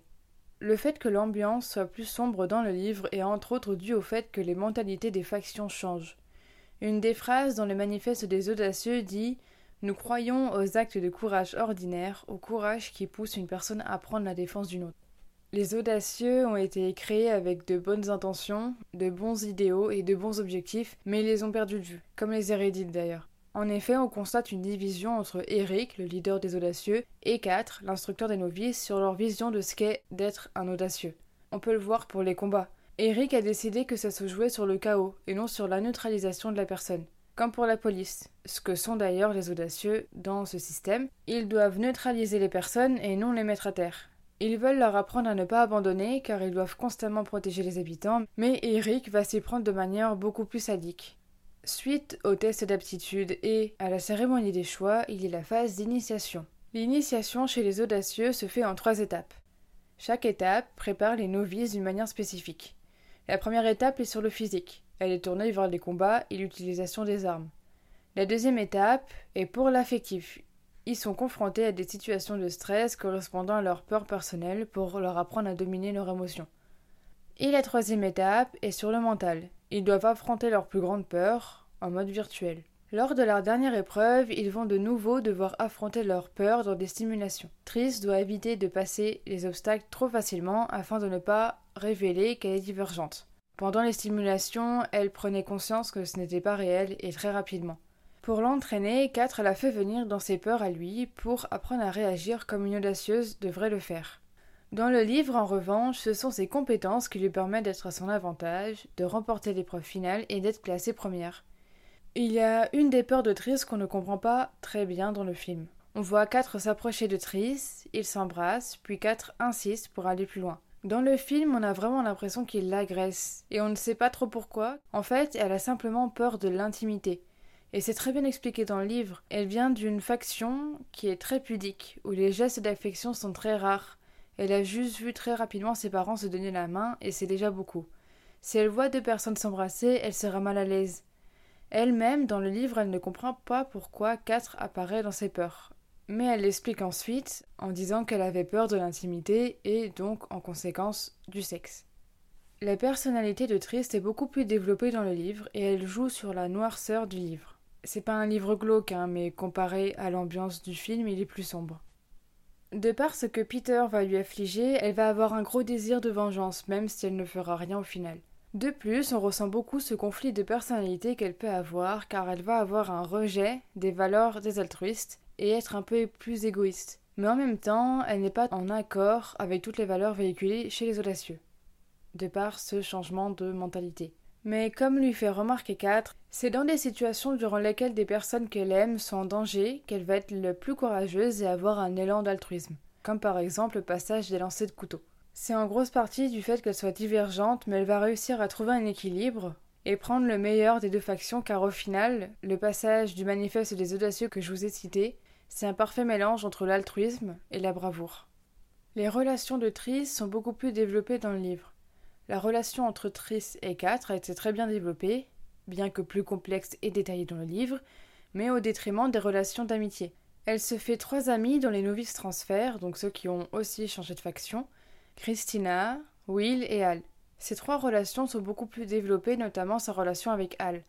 Le 0.58 0.76
fait 0.76 0.98
que 0.98 1.08
l'ambiance 1.08 1.68
soit 1.68 1.84
plus 1.84 2.04
sombre 2.04 2.46
dans 2.46 2.62
le 2.62 2.70
livre 2.70 3.08
est 3.12 3.22
entre 3.22 3.52
autres 3.52 3.74
dû 3.74 3.92
au 3.92 4.00
fait 4.00 4.30
que 4.30 4.40
les 4.40 4.54
mentalités 4.54 5.10
des 5.10 5.22
factions 5.22 5.68
changent. 5.68 6.16
Une 6.80 7.00
des 7.00 7.14
phrases 7.14 7.54
dans 7.54 7.66
le 7.66 7.74
manifeste 7.74 8.24
des 8.24 8.48
audacieux 8.48 9.02
dit 9.02 9.36
Nous 9.82 9.94
croyons 9.94 10.52
aux 10.52 10.78
actes 10.78 10.96
de 10.96 11.10
courage 11.10 11.54
ordinaires, 11.54 12.24
au 12.26 12.38
courage 12.38 12.92
qui 12.92 13.06
pousse 13.06 13.36
une 13.36 13.46
personne 13.46 13.82
à 13.86 13.98
prendre 13.98 14.24
la 14.24 14.34
défense 14.34 14.68
d'une 14.68 14.84
autre. 14.84 15.09
Les 15.52 15.74
audacieux 15.74 16.46
ont 16.46 16.54
été 16.54 16.94
créés 16.94 17.28
avec 17.28 17.66
de 17.66 17.76
bonnes 17.76 18.08
intentions, 18.08 18.76
de 18.94 19.10
bons 19.10 19.42
idéaux 19.42 19.90
et 19.90 20.04
de 20.04 20.14
bons 20.14 20.38
objectifs, 20.38 20.96
mais 21.06 21.22
ils 21.22 21.26
les 21.26 21.42
ont 21.42 21.50
perdus 21.50 21.80
de 21.80 21.84
vue, 21.84 22.02
comme 22.14 22.30
les 22.30 22.52
Hérédites 22.52 22.92
d'ailleurs. 22.92 23.28
En 23.54 23.68
effet, 23.68 23.96
on 23.96 24.08
constate 24.08 24.52
une 24.52 24.62
division 24.62 25.18
entre 25.18 25.42
Eric, 25.48 25.98
le 25.98 26.04
leader 26.04 26.38
des 26.38 26.54
audacieux, 26.54 27.02
et 27.24 27.40
4, 27.40 27.82
l'instructeur 27.84 28.28
des 28.28 28.36
novices, 28.36 28.80
sur 28.80 29.00
leur 29.00 29.16
vision 29.16 29.50
de 29.50 29.60
ce 29.60 29.74
qu'est 29.74 30.04
d'être 30.12 30.50
un 30.54 30.68
audacieux. 30.68 31.16
On 31.50 31.58
peut 31.58 31.72
le 31.72 31.80
voir 31.80 32.06
pour 32.06 32.22
les 32.22 32.36
combats. 32.36 32.68
Eric 32.98 33.34
a 33.34 33.42
décidé 33.42 33.86
que 33.86 33.96
ça 33.96 34.12
se 34.12 34.28
jouait 34.28 34.50
sur 34.50 34.66
le 34.66 34.78
chaos 34.78 35.16
et 35.26 35.34
non 35.34 35.48
sur 35.48 35.66
la 35.66 35.80
neutralisation 35.80 36.52
de 36.52 36.58
la 36.58 36.66
personne. 36.66 37.06
Comme 37.34 37.50
pour 37.50 37.66
la 37.66 37.76
police, 37.76 38.28
ce 38.44 38.60
que 38.60 38.76
sont 38.76 38.94
d'ailleurs 38.94 39.32
les 39.32 39.50
audacieux 39.50 40.06
dans 40.12 40.44
ce 40.46 40.58
système, 40.58 41.08
ils 41.26 41.48
doivent 41.48 41.80
neutraliser 41.80 42.38
les 42.38 42.48
personnes 42.48 42.98
et 42.98 43.16
non 43.16 43.32
les 43.32 43.42
mettre 43.42 43.66
à 43.66 43.72
terre. 43.72 44.09
Ils 44.42 44.56
veulent 44.56 44.78
leur 44.78 44.96
apprendre 44.96 45.28
à 45.28 45.34
ne 45.34 45.44
pas 45.44 45.60
abandonner 45.60 46.22
car 46.22 46.42
ils 46.42 46.50
doivent 46.50 46.76
constamment 46.76 47.24
protéger 47.24 47.62
les 47.62 47.78
habitants, 47.78 48.22
mais 48.38 48.58
Eric 48.62 49.10
va 49.10 49.22
s'y 49.22 49.42
prendre 49.42 49.64
de 49.64 49.70
manière 49.70 50.16
beaucoup 50.16 50.46
plus 50.46 50.60
sadique. 50.60 51.18
Suite 51.64 52.18
au 52.24 52.34
test 52.34 52.64
d'aptitude 52.64 53.38
et 53.42 53.74
à 53.78 53.90
la 53.90 53.98
cérémonie 53.98 54.50
des 54.50 54.64
choix, 54.64 55.04
il 55.08 55.22
y 55.22 55.26
a 55.26 55.30
la 55.30 55.44
phase 55.44 55.76
d'initiation. 55.76 56.46
L'initiation 56.72 57.46
chez 57.46 57.62
les 57.62 57.82
audacieux 57.82 58.32
se 58.32 58.46
fait 58.46 58.64
en 58.64 58.74
trois 58.74 59.00
étapes. 59.00 59.34
Chaque 59.98 60.24
étape 60.24 60.66
prépare 60.74 61.16
les 61.16 61.28
novices 61.28 61.72
d'une 61.72 61.82
manière 61.82 62.08
spécifique. 62.08 62.74
La 63.28 63.36
première 63.36 63.66
étape 63.66 64.00
est 64.00 64.06
sur 64.06 64.22
le 64.22 64.30
physique. 64.30 64.82
Elle 65.00 65.12
est 65.12 65.24
tournée 65.24 65.50
vers 65.50 65.68
les 65.68 65.78
combats 65.78 66.24
et 66.30 66.38
l'utilisation 66.38 67.04
des 67.04 67.26
armes. 67.26 67.50
La 68.16 68.24
deuxième 68.24 68.58
étape 68.58 69.12
est 69.34 69.44
pour 69.44 69.68
l'affectif. 69.68 70.40
Ils 70.86 70.96
sont 70.96 71.14
confrontés 71.14 71.66
à 71.66 71.72
des 71.72 71.86
situations 71.86 72.36
de 72.36 72.48
stress 72.48 72.96
correspondant 72.96 73.56
à 73.56 73.62
leur 73.62 73.82
peur 73.82 74.06
personnelle 74.06 74.66
pour 74.66 74.98
leur 74.98 75.18
apprendre 75.18 75.48
à 75.48 75.54
dominer 75.54 75.92
leurs 75.92 76.08
émotions. 76.08 76.46
Et 77.38 77.50
la 77.50 77.62
troisième 77.62 78.04
étape 78.04 78.56
est 78.62 78.70
sur 78.70 78.90
le 78.90 79.00
mental. 79.00 79.48
Ils 79.70 79.84
doivent 79.84 80.06
affronter 80.06 80.50
leurs 80.50 80.66
plus 80.66 80.80
grandes 80.80 81.06
peurs 81.06 81.68
en 81.80 81.90
mode 81.90 82.08
virtuel. 82.08 82.62
Lors 82.92 83.14
de 83.14 83.22
leur 83.22 83.42
dernière 83.42 83.74
épreuve, 83.74 84.32
ils 84.32 84.50
vont 84.50 84.66
de 84.66 84.76
nouveau 84.76 85.20
devoir 85.20 85.54
affronter 85.60 86.02
leurs 86.02 86.28
peurs 86.28 86.64
dans 86.64 86.74
des 86.74 86.88
stimulations. 86.88 87.48
Triss 87.64 88.00
doit 88.00 88.20
éviter 88.20 88.56
de 88.56 88.66
passer 88.66 89.22
les 89.26 89.46
obstacles 89.46 89.86
trop 89.90 90.08
facilement 90.08 90.66
afin 90.66 90.98
de 90.98 91.08
ne 91.08 91.18
pas 91.18 91.60
révéler 91.76 92.36
qu'elle 92.36 92.56
est 92.56 92.60
divergente. 92.60 93.28
Pendant 93.56 93.82
les 93.82 93.92
stimulations, 93.92 94.82
elle 94.90 95.12
prenait 95.12 95.44
conscience 95.44 95.92
que 95.92 96.04
ce 96.04 96.18
n'était 96.18 96.40
pas 96.40 96.56
réel 96.56 96.96
et 96.98 97.12
très 97.12 97.30
rapidement. 97.30 97.78
Pour 98.22 98.42
l'entraîner, 98.42 99.10
4 99.10 99.42
l'a 99.42 99.54
fait 99.54 99.70
venir 99.70 100.04
dans 100.04 100.18
ses 100.18 100.36
peurs 100.36 100.62
à 100.62 100.68
lui 100.68 101.06
pour 101.06 101.46
apprendre 101.50 101.82
à 101.82 101.90
réagir 101.90 102.46
comme 102.46 102.66
une 102.66 102.76
audacieuse 102.76 103.38
devrait 103.40 103.70
le 103.70 103.80
faire. 103.80 104.20
Dans 104.72 104.90
le 104.90 105.02
livre, 105.02 105.36
en 105.36 105.46
revanche, 105.46 105.98
ce 105.98 106.12
sont 106.12 106.30
ses 106.30 106.46
compétences 106.46 107.08
qui 107.08 107.18
lui 107.18 107.30
permettent 107.30 107.64
d'être 107.64 107.86
à 107.86 107.90
son 107.90 108.10
avantage, 108.10 108.86
de 108.98 109.04
remporter 109.04 109.54
l'épreuve 109.54 109.82
finale 109.82 110.26
et 110.28 110.40
d'être 110.40 110.60
classée 110.60 110.92
première. 110.92 111.44
Il 112.14 112.30
y 112.30 112.40
a 112.40 112.68
une 112.76 112.90
des 112.90 113.02
peurs 113.02 113.22
de 113.22 113.32
Triss 113.32 113.64
qu'on 113.64 113.78
ne 113.78 113.86
comprend 113.86 114.18
pas 114.18 114.52
très 114.60 114.84
bien 114.84 115.12
dans 115.12 115.24
le 115.24 115.32
film. 115.32 115.66
On 115.94 116.02
voit 116.02 116.26
4 116.26 116.58
s'approcher 116.58 117.08
de 117.08 117.16
Triss, 117.16 117.88
ils 117.94 118.04
s'embrassent, 118.04 118.76
puis 118.82 118.98
4 118.98 119.32
insistent 119.40 119.88
pour 119.88 120.06
aller 120.06 120.26
plus 120.26 120.42
loin. 120.42 120.60
Dans 120.84 121.00
le 121.00 121.16
film, 121.16 121.54
on 121.54 121.62
a 121.62 121.72
vraiment 121.72 122.02
l'impression 122.02 122.44
qu'il 122.44 122.68
l'agresse, 122.68 123.44
et 123.50 123.60
on 123.60 123.70
ne 123.70 123.74
sait 123.74 123.94
pas 123.94 124.10
trop 124.10 124.26
pourquoi. 124.26 124.78
En 124.92 125.02
fait, 125.02 125.36
elle 125.36 125.52
a 125.52 125.58
simplement 125.58 126.08
peur 126.08 126.38
de 126.38 126.48
l'intimité. 126.48 127.22
Et 127.72 127.80
c'est 127.80 127.94
très 127.94 128.12
bien 128.12 128.24
expliqué 128.24 128.64
dans 128.64 128.78
le 128.78 128.86
livre. 128.86 129.22
Elle 129.30 129.46
vient 129.46 129.70
d'une 129.70 130.00
faction 130.00 130.78
qui 130.92 131.08
est 131.08 131.20
très 131.20 131.40
pudique, 131.40 131.98
où 132.04 132.10
les 132.10 132.32
gestes 132.32 132.60
d'affection 132.60 133.14
sont 133.14 133.32
très 133.32 133.56
rares. 133.56 133.98
Elle 134.38 134.52
a 134.52 134.64
juste 134.64 134.98
vu 134.98 135.12
très 135.12 135.34
rapidement 135.34 135.74
ses 135.74 135.90
parents 135.90 136.16
se 136.16 136.26
donner 136.26 136.50
la 136.50 136.66
main, 136.66 136.96
et 137.00 137.12
c'est 137.12 137.26
déjà 137.26 137.50
beaucoup. 137.50 137.86
Si 138.40 138.58
elle 138.58 138.68
voit 138.68 138.88
deux 138.88 139.02
personnes 139.02 139.36
s'embrasser, 139.36 140.00
elle 140.02 140.14
sera 140.14 140.40
mal 140.40 140.58
à 140.58 140.64
l'aise. 140.64 141.04
Elle-même, 141.70 142.26
dans 142.26 142.40
le 142.40 142.48
livre, 142.48 142.78
elle 142.78 142.90
ne 142.90 142.98
comprend 142.98 143.34
pas 143.44 143.64
pourquoi 143.64 144.16
quatre 144.16 144.56
apparaît 144.58 145.02
dans 145.02 145.12
ses 145.12 145.28
peurs. 145.28 145.72
Mais 146.08 146.26
elle 146.26 146.40
l'explique 146.40 146.82
ensuite 146.82 147.46
en 147.58 147.70
disant 147.70 148.04
qu'elle 148.04 148.22
avait 148.22 148.44
peur 148.44 148.66
de 148.66 148.76
l'intimité 148.76 149.60
et 149.62 149.90
donc 149.90 150.32
en 150.32 150.40
conséquence 150.40 151.16
du 151.28 151.42
sexe. 151.42 151.84
La 152.62 152.76
personnalité 152.76 153.46
de 153.46 153.56
Trist 153.56 153.94
est 153.94 154.00
beaucoup 154.00 154.26
plus 154.26 154.44
développée 154.44 154.90
dans 154.90 155.04
le 155.04 155.12
livre 155.12 155.48
et 155.54 155.62
elle 155.62 155.86
joue 155.86 156.08
sur 156.08 156.34
la 156.34 156.48
noirceur 156.48 157.06
du 157.06 157.16
livre. 157.16 157.49
C'est 157.84 158.00
pas 158.02 158.14
un 158.14 158.26
livre 158.26 158.54
glauque, 158.56 158.92
hein, 158.92 159.06
mais 159.06 159.30
comparé 159.30 159.94
à 159.96 160.10
l'ambiance 160.10 160.62
du 160.62 160.74
film, 160.74 161.08
il 161.08 161.20
est 161.20 161.26
plus 161.26 161.42
sombre. 161.42 161.80
De 162.72 162.92
par 162.92 163.14
ce 163.14 163.26
que 163.26 163.40
Peter 163.40 163.84
va 163.90 164.04
lui 164.04 164.16
affliger, 164.16 164.74
elle 164.80 164.94
va 164.94 165.08
avoir 165.08 165.34
un 165.34 165.42
gros 165.42 165.62
désir 165.62 166.00
de 166.00 166.10
vengeance, 166.10 166.68
même 166.68 166.88
si 166.88 167.06
elle 167.06 167.16
ne 167.16 167.24
fera 167.24 167.56
rien 167.56 167.78
au 167.78 167.82
final. 167.82 168.18
De 168.54 168.70
plus, 168.70 169.12
on 169.12 169.20
ressent 169.20 169.48
beaucoup 169.48 169.80
ce 169.80 169.94
conflit 169.94 170.32
de 170.32 170.42
personnalité 170.42 171.16
qu'elle 171.16 171.34
peut 171.34 171.48
avoir 171.48 172.08
car 172.08 172.28
elle 172.28 172.42
va 172.42 172.58
avoir 172.58 172.90
un 172.90 173.02
rejet 173.02 173.60
des 173.76 173.92
valeurs 173.92 174.40
des 174.40 174.58
altruistes 174.58 175.20
et 175.38 175.50
être 175.50 175.76
un 175.76 175.82
peu 175.82 176.06
plus 176.06 176.44
égoïste. 176.44 177.00
Mais 177.16 177.28
en 177.28 177.36
même 177.36 177.58
temps, 177.58 178.04
elle 178.06 178.20
n'est 178.20 178.30
pas 178.30 178.48
en 178.50 178.68
accord 178.68 179.36
avec 179.38 179.62
toutes 179.62 179.78
les 179.78 179.84
valeurs 179.84 180.14
véhiculées 180.14 180.68
chez 180.68 180.86
les 180.86 180.98
audacieux, 180.98 181.38
de 182.14 182.28
par 182.28 182.58
ce 182.58 182.82
changement 182.82 183.30
de 183.30 183.52
mentalité. 183.52 184.12
Mais 184.44 184.70
comme 184.70 184.98
lui 184.98 185.12
fait 185.12 185.30
remarquer 185.30 185.76
4, 185.76 186.16
c'est 186.30 186.50
dans 186.50 186.64
des 186.64 186.76
situations 186.76 187.34
durant 187.34 187.58
lesquelles 187.58 187.94
des 187.94 188.04
personnes 188.04 188.48
qu'elle 188.48 188.72
aime 188.72 188.98
sont 188.98 189.16
en 189.16 189.24
danger 189.24 189.82
qu'elle 189.86 190.04
va 190.04 190.16
être 190.16 190.30
le 190.30 190.54
plus 190.54 190.76
courageuse 190.76 191.42
et 191.42 191.46
avoir 191.46 191.80
un 191.80 191.96
élan 191.96 192.22
d'altruisme, 192.22 192.76
comme 193.02 193.18
par 193.18 193.38
exemple 193.38 193.78
le 193.78 193.82
passage 193.82 194.30
des 194.30 194.38
lancers 194.38 194.68
de 194.68 194.72
couteau. 194.72 195.02
C'est 195.32 195.54
en 195.54 195.66
grosse 195.66 195.90
partie 195.90 196.30
du 196.30 196.42
fait 196.42 196.62
qu'elle 196.62 196.74
soit 196.74 196.92
divergente, 196.92 197.66
mais 197.66 197.78
elle 197.78 197.84
va 197.84 197.98
réussir 197.98 198.40
à 198.40 198.48
trouver 198.48 198.72
un 198.72 198.86
équilibre 198.86 199.54
et 199.84 199.96
prendre 199.96 200.26
le 200.26 200.38
meilleur 200.38 200.78
des 200.80 200.90
deux 200.90 201.00
factions 201.00 201.42
car 201.42 201.62
au 201.62 201.70
final, 201.70 202.30
le 202.42 202.56
passage 202.56 203.14
du 203.14 203.24
manifeste 203.24 203.74
des 203.74 203.94
audacieux 203.94 204.28
que 204.28 204.40
je 204.40 204.50
vous 204.50 204.64
ai 204.64 204.68
cité, 204.68 205.18
c'est 205.48 205.66
un 205.66 205.74
parfait 205.74 206.04
mélange 206.04 206.44
entre 206.44 206.66
l'altruisme 206.66 207.38
et 207.50 207.58
la 207.58 207.72
bravoure. 207.72 208.28
Les 208.94 209.08
relations 209.08 209.58
de 209.58 209.68
Tris 209.68 210.06
sont 210.06 210.26
beaucoup 210.26 210.52
plus 210.52 210.72
développées 210.72 211.18
dans 211.18 211.32
le 211.32 211.38
livre. 211.38 211.72
La 212.28 212.38
relation 212.38 212.86
entre 212.86 213.08
Tris 213.08 213.54
et 213.62 213.76
Quatre 213.76 214.10
a 214.10 214.16
été 214.16 214.34
très 214.34 214.52
bien 214.52 214.66
développée, 214.66 215.29
bien 215.70 215.88
que 215.88 216.02
plus 216.02 216.24
complexe 216.24 216.76
et 216.82 216.90
détaillée 216.90 217.24
dans 217.24 217.36
le 217.36 217.44
livre, 217.44 217.80
mais 218.34 218.50
au 218.50 218.60
détriment 218.60 219.10
des 219.10 219.18
relations 219.18 219.64
d'amitié. 219.64 220.12
Elle 220.44 220.60
se 220.60 220.76
fait 220.76 220.96
trois 220.96 221.30
amis 221.30 221.58
dans 221.58 221.70
les 221.70 221.82
novices 221.82 222.12
transferts, 222.12 222.78
donc 222.78 222.96
ceux 222.96 223.10
qui 223.10 223.28
ont 223.28 223.48
aussi 223.52 223.88
changé 223.88 224.14
de 224.14 224.20
faction, 224.20 224.66
Christina, 225.16 225.98
Will 226.28 226.64
et 226.64 226.82
Al. 226.82 227.02
Ces 227.38 227.56
trois 227.56 227.78
relations 227.78 228.26
sont 228.26 228.40
beaucoup 228.40 228.66
plus 228.66 228.86
développées, 228.86 229.36
notamment 229.36 229.78
sa 229.78 229.92
relation 229.92 230.30
avec 230.30 230.56
Al. 230.58 230.82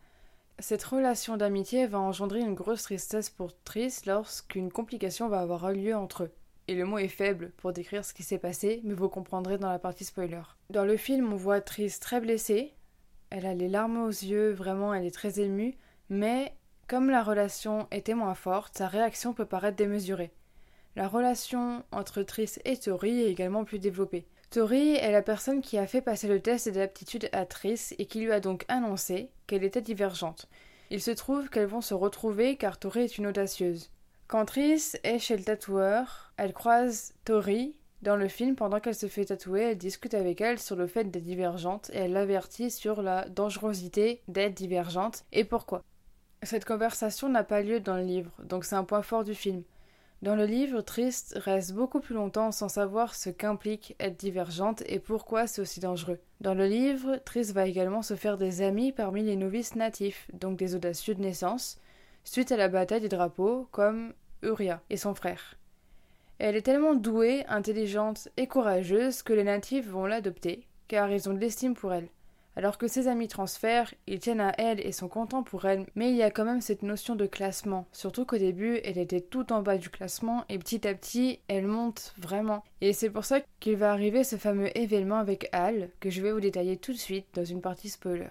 Cette 0.58 0.84
relation 0.84 1.36
d'amitié 1.36 1.86
va 1.86 1.98
engendrer 1.98 2.40
une 2.40 2.54
grosse 2.54 2.82
tristesse 2.82 3.30
pour 3.30 3.52
Tris 3.64 3.94
lorsqu'une 4.06 4.70
complication 4.70 5.28
va 5.28 5.40
avoir 5.40 5.72
lieu 5.72 5.96
entre 5.96 6.24
eux. 6.24 6.32
Et 6.68 6.74
le 6.74 6.84
mot 6.84 6.98
est 6.98 7.08
faible 7.08 7.52
pour 7.56 7.72
décrire 7.72 8.04
ce 8.04 8.14
qui 8.14 8.22
s'est 8.22 8.38
passé, 8.38 8.80
mais 8.84 8.94
vous 8.94 9.08
comprendrez 9.08 9.58
dans 9.58 9.70
la 9.70 9.78
partie 9.78 10.04
spoiler. 10.04 10.42
Dans 10.70 10.84
le 10.84 10.96
film, 10.96 11.32
on 11.32 11.36
voit 11.36 11.60
Tris 11.60 11.92
très 12.00 12.20
blessée. 12.20 12.74
Elle 13.34 13.46
a 13.46 13.54
les 13.54 13.70
larmes 13.70 13.96
aux 13.96 14.10
yeux, 14.10 14.52
vraiment, 14.52 14.92
elle 14.92 15.06
est 15.06 15.10
très 15.10 15.40
émue, 15.40 15.74
mais 16.10 16.52
comme 16.86 17.08
la 17.08 17.22
relation 17.22 17.88
était 17.90 18.12
moins 18.12 18.34
forte, 18.34 18.76
sa 18.76 18.88
réaction 18.88 19.32
peut 19.32 19.46
paraître 19.46 19.78
démesurée. 19.78 20.32
La 20.96 21.08
relation 21.08 21.82
entre 21.92 22.22
Tris 22.22 22.56
et 22.66 22.76
Tori 22.76 23.22
est 23.22 23.30
également 23.30 23.64
plus 23.64 23.78
développée. 23.78 24.26
Tori 24.50 24.96
est 24.96 25.10
la 25.10 25.22
personne 25.22 25.62
qui 25.62 25.78
a 25.78 25.86
fait 25.86 26.02
passer 26.02 26.28
le 26.28 26.40
test 26.40 26.68
d'aptitude 26.68 27.30
à 27.32 27.46
Tris 27.46 27.94
et 27.98 28.04
qui 28.04 28.20
lui 28.20 28.32
a 28.32 28.40
donc 28.40 28.66
annoncé 28.68 29.30
qu'elle 29.46 29.64
était 29.64 29.80
divergente. 29.80 30.46
Il 30.90 31.00
se 31.00 31.10
trouve 31.10 31.48
qu'elles 31.48 31.64
vont 31.64 31.80
se 31.80 31.94
retrouver 31.94 32.56
car 32.58 32.78
Tori 32.78 33.04
est 33.04 33.16
une 33.16 33.28
audacieuse. 33.28 33.90
Quand 34.28 34.44
Tris 34.44 34.92
est 35.04 35.18
chez 35.18 35.38
le 35.38 35.44
tatoueur, 35.44 36.34
elle 36.36 36.52
croise 36.52 37.14
Tori 37.24 37.76
dans 38.02 38.16
le 38.16 38.26
film 38.26 38.56
pendant 38.56 38.80
qu'elle 38.80 38.96
se 38.96 39.06
fait 39.06 39.26
tatouer, 39.26 39.62
elle 39.62 39.78
discute 39.78 40.14
avec 40.14 40.40
elle 40.40 40.58
sur 40.58 40.74
le 40.74 40.88
fait 40.88 41.04
d'être 41.04 41.22
divergente 41.22 41.90
et 41.92 41.98
elle 41.98 42.12
l'avertit 42.12 42.70
sur 42.70 43.00
la 43.00 43.28
dangerosité 43.28 44.22
d'être 44.26 44.54
divergente 44.54 45.24
et 45.32 45.44
pourquoi. 45.44 45.84
Cette 46.42 46.64
conversation 46.64 47.28
n'a 47.28 47.44
pas 47.44 47.62
lieu 47.62 47.78
dans 47.78 47.96
le 47.96 48.02
livre, 48.02 48.32
donc 48.42 48.64
c'est 48.64 48.74
un 48.74 48.82
point 48.82 49.02
fort 49.02 49.22
du 49.22 49.36
film. 49.36 49.62
Dans 50.20 50.34
le 50.34 50.46
livre, 50.46 50.80
Trist 50.80 51.34
reste 51.36 51.74
beaucoup 51.74 52.00
plus 52.00 52.14
longtemps 52.14 52.50
sans 52.50 52.68
savoir 52.68 53.14
ce 53.14 53.30
qu'implique 53.30 53.94
être 54.00 54.16
divergente 54.16 54.82
et 54.86 54.98
pourquoi 54.98 55.46
c'est 55.46 55.62
aussi 55.62 55.78
dangereux. 55.78 56.18
Dans 56.40 56.54
le 56.54 56.66
livre, 56.66 57.20
Trist 57.24 57.52
va 57.52 57.66
également 57.66 58.02
se 58.02 58.14
faire 58.14 58.36
des 58.36 58.62
amis 58.62 58.90
parmi 58.90 59.22
les 59.22 59.36
novices 59.36 59.76
natifs, 59.76 60.28
donc 60.32 60.58
des 60.58 60.74
audacieux 60.74 61.14
de 61.14 61.20
naissance, 61.20 61.78
suite 62.24 62.50
à 62.50 62.56
la 62.56 62.68
bataille 62.68 63.00
des 63.00 63.08
drapeaux, 63.08 63.68
comme 63.70 64.12
Uria 64.42 64.80
et 64.90 64.96
son 64.96 65.14
frère. 65.14 65.56
Elle 66.44 66.56
est 66.56 66.62
tellement 66.62 66.96
douée, 66.96 67.44
intelligente 67.46 68.28
et 68.36 68.48
courageuse 68.48 69.22
que 69.22 69.32
les 69.32 69.44
natifs 69.44 69.86
vont 69.86 70.06
l'adopter, 70.06 70.66
car 70.88 71.08
ils 71.12 71.28
ont 71.28 71.34
de 71.34 71.38
l'estime 71.38 71.74
pour 71.74 71.92
elle. 71.92 72.08
Alors 72.56 72.78
que 72.78 72.88
ses 72.88 73.06
amis 73.06 73.28
transfèrent, 73.28 73.94
ils 74.08 74.18
tiennent 74.18 74.40
à 74.40 74.52
elle 74.58 74.84
et 74.84 74.90
sont 74.90 75.06
contents 75.06 75.44
pour 75.44 75.66
elle, 75.66 75.86
mais 75.94 76.10
il 76.10 76.16
y 76.16 76.22
a 76.24 76.32
quand 76.32 76.44
même 76.44 76.60
cette 76.60 76.82
notion 76.82 77.14
de 77.14 77.26
classement, 77.26 77.86
surtout 77.92 78.24
qu'au 78.24 78.38
début 78.38 78.80
elle 78.82 78.98
était 78.98 79.20
tout 79.20 79.52
en 79.52 79.62
bas 79.62 79.78
du 79.78 79.88
classement 79.88 80.44
et 80.48 80.58
petit 80.58 80.84
à 80.88 80.94
petit 80.94 81.38
elle 81.46 81.68
monte 81.68 82.12
vraiment. 82.18 82.64
Et 82.80 82.92
c'est 82.92 83.10
pour 83.10 83.24
ça 83.24 83.38
qu'il 83.60 83.76
va 83.76 83.92
arriver 83.92 84.24
ce 84.24 84.34
fameux 84.34 84.76
événement 84.76 85.18
avec 85.18 85.48
Al, 85.52 85.90
que 86.00 86.10
je 86.10 86.22
vais 86.22 86.32
vous 86.32 86.40
détailler 86.40 86.76
tout 86.76 86.92
de 86.92 86.98
suite 86.98 87.28
dans 87.34 87.44
une 87.44 87.60
partie 87.60 87.88
spoiler. 87.88 88.26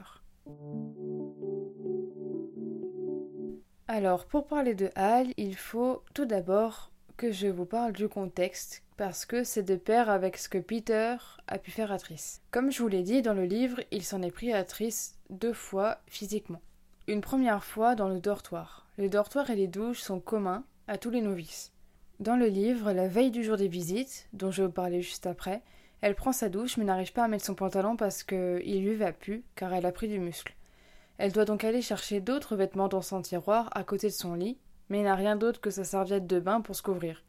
Alors 3.87 4.25
pour 4.25 4.47
parler 4.47 4.75
de 4.75 4.89
Al, 4.95 5.27
il 5.37 5.55
faut 5.55 6.03
tout 6.13 6.25
d'abord 6.25 6.90
que 7.21 7.31
je 7.31 7.45
vous 7.45 7.65
parle 7.65 7.91
du 7.91 8.09
contexte 8.09 8.81
parce 8.97 9.27
que 9.27 9.43
c'est 9.43 9.61
de 9.61 9.75
pair 9.75 10.09
avec 10.09 10.37
ce 10.37 10.49
que 10.49 10.57
Peter 10.57 11.17
a 11.47 11.59
pu 11.59 11.69
faire 11.69 11.91
à 11.91 11.99
Tris. 11.99 12.39
Comme 12.49 12.71
je 12.71 12.81
vous 12.81 12.87
l'ai 12.87 13.03
dit 13.03 13.21
dans 13.21 13.35
le 13.35 13.45
livre, 13.45 13.79
il 13.91 14.01
s'en 14.01 14.23
est 14.23 14.31
pris 14.31 14.51
à 14.51 14.63
Tris 14.63 15.11
deux 15.29 15.53
fois 15.53 15.99
physiquement. 16.07 16.61
Une 17.07 17.21
première 17.21 17.63
fois 17.63 17.93
dans 17.93 18.09
le 18.09 18.19
dortoir. 18.19 18.87
Les 18.97 19.07
dortoirs 19.07 19.51
et 19.51 19.55
les 19.55 19.67
douches 19.67 19.99
sont 19.99 20.19
communs 20.19 20.63
à 20.87 20.97
tous 20.97 21.11
les 21.11 21.21
novices. 21.21 21.71
Dans 22.19 22.35
le 22.35 22.47
livre, 22.47 22.91
la 22.91 23.07
veille 23.07 23.29
du 23.29 23.43
jour 23.43 23.55
des 23.55 23.67
visites, 23.67 24.27
dont 24.33 24.49
je 24.49 24.63
vous 24.63 24.71
parler 24.71 25.03
juste 25.03 25.27
après, 25.27 25.61
elle 26.01 26.15
prend 26.15 26.31
sa 26.31 26.49
douche 26.49 26.77
mais 26.77 26.85
n'arrive 26.85 27.13
pas 27.13 27.25
à 27.25 27.27
mettre 27.27 27.45
son 27.45 27.53
pantalon 27.53 27.97
parce 27.97 28.23
qu'il 28.23 28.83
lui 28.83 28.95
va 28.95 29.13
plus 29.13 29.43
car 29.53 29.75
elle 29.75 29.85
a 29.85 29.91
pris 29.91 30.07
du 30.07 30.17
muscle. 30.17 30.55
Elle 31.19 31.33
doit 31.33 31.45
donc 31.45 31.65
aller 31.65 31.83
chercher 31.83 32.19
d'autres 32.19 32.55
vêtements 32.55 32.87
dans 32.87 33.03
son 33.03 33.21
tiroir 33.21 33.69
à 33.73 33.83
côté 33.83 34.07
de 34.07 34.13
son 34.13 34.33
lit, 34.33 34.57
mais 34.91 35.03
n'a 35.03 35.15
rien 35.15 35.37
d'autre 35.37 35.61
que 35.61 35.69
sa 35.69 35.85
serviette 35.85 36.27
de 36.27 36.41
bain 36.41 36.59
pour 36.59 36.75
se 36.75 36.83
couvrir. 36.83 37.23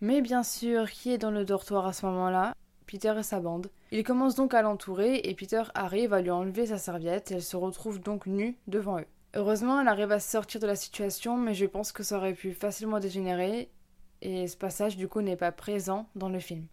Mais 0.00 0.22
bien 0.22 0.42
sûr, 0.42 0.90
qui 0.90 1.12
est 1.12 1.18
dans 1.18 1.30
le 1.30 1.44
dortoir 1.44 1.86
à 1.86 1.92
ce 1.92 2.06
moment-là? 2.06 2.54
Peter 2.86 3.12
et 3.18 3.22
sa 3.22 3.38
bande. 3.38 3.68
Il 3.90 4.02
commence 4.02 4.34
donc 4.34 4.54
à 4.54 4.62
l'entourer 4.62 5.20
et 5.24 5.34
Peter 5.34 5.62
arrive 5.74 6.14
à 6.14 6.22
lui 6.22 6.30
enlever 6.30 6.66
sa 6.66 6.78
serviette 6.78 7.30
et 7.30 7.34
elle 7.34 7.42
se 7.42 7.56
retrouve 7.56 8.00
donc 8.00 8.24
nue 8.24 8.56
devant 8.66 8.98
eux. 8.98 9.06
Heureusement, 9.34 9.78
elle 9.78 9.88
arrive 9.88 10.10
à 10.10 10.20
sortir 10.20 10.58
de 10.58 10.66
la 10.66 10.74
situation, 10.74 11.36
mais 11.36 11.52
je 11.52 11.66
pense 11.66 11.92
que 11.92 12.02
ça 12.02 12.16
aurait 12.16 12.32
pu 12.32 12.52
facilement 12.52 12.98
dégénérer 12.98 13.70
et 14.22 14.48
ce 14.48 14.56
passage 14.56 14.96
du 14.96 15.06
coup 15.06 15.20
n'est 15.20 15.36
pas 15.36 15.52
présent 15.52 16.08
dans 16.16 16.30
le 16.30 16.38
film. 16.38 16.66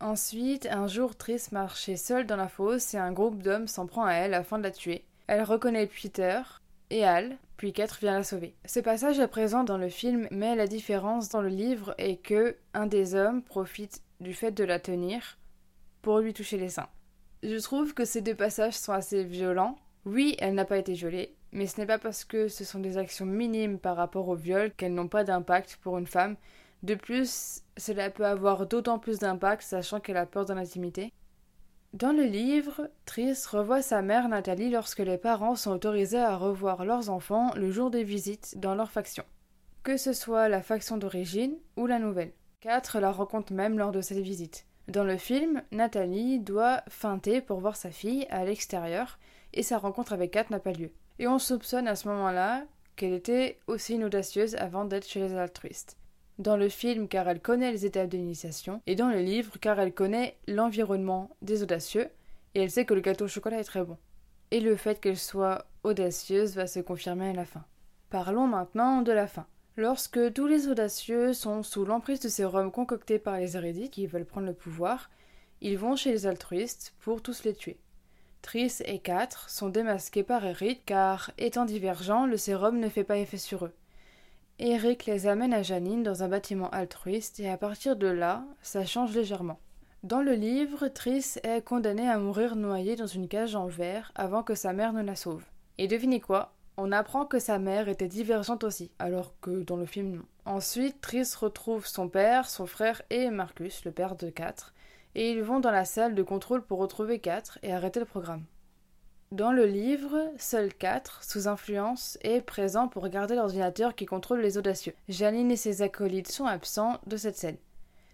Ensuite, 0.00 0.66
un 0.72 0.88
jour, 0.88 1.14
Triss 1.16 1.52
marchait 1.52 1.96
seule 1.96 2.26
dans 2.26 2.36
la 2.36 2.48
fosse 2.48 2.94
et 2.94 2.98
un 2.98 3.12
groupe 3.12 3.42
d'hommes 3.42 3.68
s'en 3.68 3.86
prend 3.86 4.04
à 4.04 4.14
elle 4.14 4.34
afin 4.34 4.58
de 4.58 4.64
la 4.64 4.72
tuer. 4.72 5.04
Elle 5.28 5.44
reconnaît 5.44 5.86
Peter 5.86 6.42
et 6.90 7.04
Al, 7.04 7.38
puis 7.56 7.72
Quatre 7.72 7.98
vient 8.00 8.14
la 8.14 8.24
sauver. 8.24 8.56
Ce 8.64 8.80
passage 8.80 9.20
est 9.20 9.28
présent 9.28 9.64
dans 9.64 9.78
le 9.78 9.88
film, 9.88 10.26
mais 10.30 10.56
la 10.56 10.66
différence 10.66 11.28
dans 11.28 11.42
le 11.42 11.48
livre 11.48 11.94
est 11.98 12.16
que 12.16 12.56
un 12.72 12.86
des 12.86 13.14
hommes 13.14 13.42
profite 13.42 14.02
du 14.20 14.34
fait 14.34 14.50
de 14.50 14.64
la 14.64 14.80
tenir 14.80 15.38
pour 16.02 16.18
lui 16.18 16.34
toucher 16.34 16.58
les 16.58 16.68
seins. 16.68 16.88
Je 17.42 17.56
trouve 17.62 17.94
que 17.94 18.04
ces 18.04 18.22
deux 18.22 18.34
passages 18.34 18.74
sont 18.74 18.92
assez 18.92 19.22
violents. 19.22 19.76
Oui, 20.04 20.36
elle 20.38 20.54
n'a 20.54 20.64
pas 20.64 20.78
été 20.78 20.92
violée, 20.94 21.34
mais 21.52 21.66
ce 21.66 21.80
n'est 21.80 21.86
pas 21.86 21.98
parce 21.98 22.24
que 22.24 22.48
ce 22.48 22.64
sont 22.64 22.80
des 22.80 22.98
actions 22.98 23.26
minimes 23.26 23.78
par 23.78 23.96
rapport 23.96 24.28
au 24.28 24.34
viol 24.34 24.72
qu'elles 24.72 24.94
n'ont 24.94 25.08
pas 25.08 25.24
d'impact 25.24 25.78
pour 25.82 25.98
une 25.98 26.06
femme. 26.06 26.36
De 26.82 26.94
plus, 26.94 27.62
cela 27.76 28.10
peut 28.10 28.26
avoir 28.26 28.66
d'autant 28.66 28.98
plus 28.98 29.18
d'impact 29.18 29.62
sachant 29.62 30.00
qu'elle 30.00 30.16
a 30.16 30.26
peur 30.26 30.44
de 30.44 30.52
l'intimité. 30.52 31.12
Dans 31.94 32.10
le 32.10 32.24
livre, 32.24 32.90
Tris 33.04 33.36
revoit 33.52 33.80
sa 33.80 34.02
mère 34.02 34.28
Nathalie 34.28 34.68
lorsque 34.68 34.98
les 34.98 35.16
parents 35.16 35.54
sont 35.54 35.70
autorisés 35.70 36.18
à 36.18 36.36
revoir 36.36 36.84
leurs 36.84 37.08
enfants 37.08 37.52
le 37.54 37.70
jour 37.70 37.88
des 37.88 38.02
visites 38.02 38.58
dans 38.58 38.74
leur 38.74 38.90
faction, 38.90 39.22
que 39.84 39.96
ce 39.96 40.12
soit 40.12 40.48
la 40.48 40.60
faction 40.60 40.96
d'origine 40.96 41.54
ou 41.76 41.86
la 41.86 42.00
nouvelle. 42.00 42.32
Quatre 42.60 42.98
la 42.98 43.12
rencontre 43.12 43.52
même 43.52 43.78
lors 43.78 43.92
de 43.92 44.00
cette 44.00 44.18
visite. 44.18 44.66
Dans 44.88 45.04
le 45.04 45.16
film, 45.16 45.62
Nathalie 45.70 46.40
doit 46.40 46.82
feinter 46.88 47.40
pour 47.40 47.60
voir 47.60 47.76
sa 47.76 47.92
fille 47.92 48.26
à 48.28 48.44
l'extérieur 48.44 49.20
et 49.52 49.62
sa 49.62 49.78
rencontre 49.78 50.12
avec 50.12 50.32
Kat 50.32 50.46
n'a 50.50 50.58
pas 50.58 50.72
lieu. 50.72 50.90
Et 51.20 51.28
on 51.28 51.38
soupçonne 51.38 51.86
à 51.86 51.94
ce 51.94 52.08
moment-là 52.08 52.64
qu'elle 52.96 53.12
était 53.12 53.60
aussi 53.68 53.94
une 53.94 54.02
audacieuse 54.02 54.56
avant 54.56 54.84
d'être 54.84 55.06
chez 55.06 55.20
les 55.20 55.36
altruistes 55.36 55.96
dans 56.38 56.56
le 56.56 56.68
film 56.68 57.08
car 57.08 57.28
elle 57.28 57.40
connaît 57.40 57.72
les 57.72 57.86
étapes 57.86 58.08
d'initiation, 58.08 58.80
et 58.86 58.94
dans 58.94 59.08
le 59.08 59.20
livre 59.20 59.58
car 59.60 59.78
elle 59.78 59.94
connaît 59.94 60.36
l'environnement 60.46 61.30
des 61.42 61.62
audacieux, 61.62 62.08
et 62.54 62.62
elle 62.62 62.70
sait 62.70 62.84
que 62.84 62.94
le 62.94 63.00
gâteau 63.00 63.26
au 63.26 63.28
chocolat 63.28 63.60
est 63.60 63.64
très 63.64 63.84
bon. 63.84 63.98
Et 64.50 64.60
le 64.60 64.76
fait 64.76 65.00
qu'elle 65.00 65.18
soit 65.18 65.66
audacieuse 65.82 66.54
va 66.54 66.66
se 66.66 66.80
confirmer 66.80 67.30
à 67.30 67.32
la 67.32 67.44
fin. 67.44 67.64
Parlons 68.10 68.46
maintenant 68.46 69.02
de 69.02 69.12
la 69.12 69.26
fin. 69.26 69.46
Lorsque 69.76 70.32
tous 70.32 70.46
les 70.46 70.68
audacieux 70.68 71.32
sont 71.32 71.64
sous 71.64 71.84
l'emprise 71.84 72.20
de 72.20 72.28
ces 72.28 72.44
rhums 72.44 72.70
concoctés 72.70 73.18
par 73.18 73.38
les 73.38 73.56
hérédites 73.56 73.92
qui 73.92 74.06
veulent 74.06 74.24
prendre 74.24 74.46
le 74.46 74.54
pouvoir, 74.54 75.10
ils 75.60 75.78
vont 75.78 75.96
chez 75.96 76.12
les 76.12 76.26
altruistes 76.26 76.94
pour 77.00 77.22
tous 77.22 77.42
les 77.42 77.54
tuer. 77.54 77.78
Tris 78.40 78.74
et 78.84 78.98
Quatre 78.98 79.48
sont 79.48 79.70
démasqués 79.70 80.22
par 80.22 80.44
Eric 80.44 80.84
car, 80.84 81.32
étant 81.38 81.64
divergents, 81.64 82.26
le 82.26 82.36
sérum 82.36 82.78
ne 82.78 82.88
fait 82.88 83.02
pas 83.02 83.16
effet 83.16 83.38
sur 83.38 83.64
eux. 83.64 83.72
Eric 84.60 85.06
les 85.06 85.26
amène 85.26 85.52
à 85.52 85.64
Janine 85.64 86.04
dans 86.04 86.22
un 86.22 86.28
bâtiment 86.28 86.70
altruiste 86.70 87.40
et 87.40 87.50
à 87.50 87.56
partir 87.56 87.96
de 87.96 88.06
là, 88.06 88.44
ça 88.62 88.84
change 88.86 89.12
légèrement. 89.12 89.58
Dans 90.04 90.22
le 90.22 90.34
livre, 90.34 90.86
Triss 90.86 91.40
est 91.42 91.64
condamnée 91.64 92.08
à 92.08 92.18
mourir 92.18 92.54
noyée 92.54 92.94
dans 92.94 93.08
une 93.08 93.26
cage 93.26 93.56
en 93.56 93.66
verre 93.66 94.12
avant 94.14 94.44
que 94.44 94.54
sa 94.54 94.72
mère 94.72 94.92
ne 94.92 95.02
la 95.02 95.16
sauve. 95.16 95.42
Et 95.78 95.88
devinez 95.88 96.20
quoi? 96.20 96.52
On 96.76 96.92
apprend 96.92 97.24
que 97.24 97.40
sa 97.40 97.58
mère 97.58 97.88
était 97.88 98.06
divergente 98.06 98.62
aussi, 98.62 98.92
alors 99.00 99.34
que 99.40 99.64
dans 99.64 99.76
le 99.76 99.86
film 99.86 100.16
non. 100.16 100.24
Ensuite, 100.44 101.00
Triss 101.00 101.34
retrouve 101.34 101.86
son 101.86 102.08
père, 102.08 102.48
son 102.48 102.66
frère 102.66 103.02
et 103.10 103.30
Marcus, 103.30 103.84
le 103.84 103.90
père 103.90 104.14
de 104.14 104.30
4, 104.30 104.72
et 105.16 105.32
ils 105.32 105.42
vont 105.42 105.58
dans 105.58 105.72
la 105.72 105.84
salle 105.84 106.14
de 106.14 106.22
contrôle 106.22 106.62
pour 106.62 106.78
retrouver 106.78 107.18
4 107.18 107.58
et 107.64 107.72
arrêter 107.72 107.98
le 107.98 108.06
programme. 108.06 108.44
Dans 109.32 109.52
le 109.52 109.66
livre, 109.66 110.30
seul 110.38 110.72
4, 110.72 111.24
sous 111.24 111.48
influence, 111.48 112.18
est 112.22 112.40
présent 112.40 112.88
pour 112.88 113.02
regarder 113.02 113.34
l'ordinateur 113.34 113.94
qui 113.94 114.06
contrôle 114.06 114.40
les 114.40 114.58
audacieux. 114.58 114.94
Janine 115.08 115.50
et 115.50 115.56
ses 115.56 115.82
acolytes 115.82 116.30
sont 116.30 116.44
absents 116.44 117.00
de 117.06 117.16
cette 117.16 117.36
scène. 117.36 117.56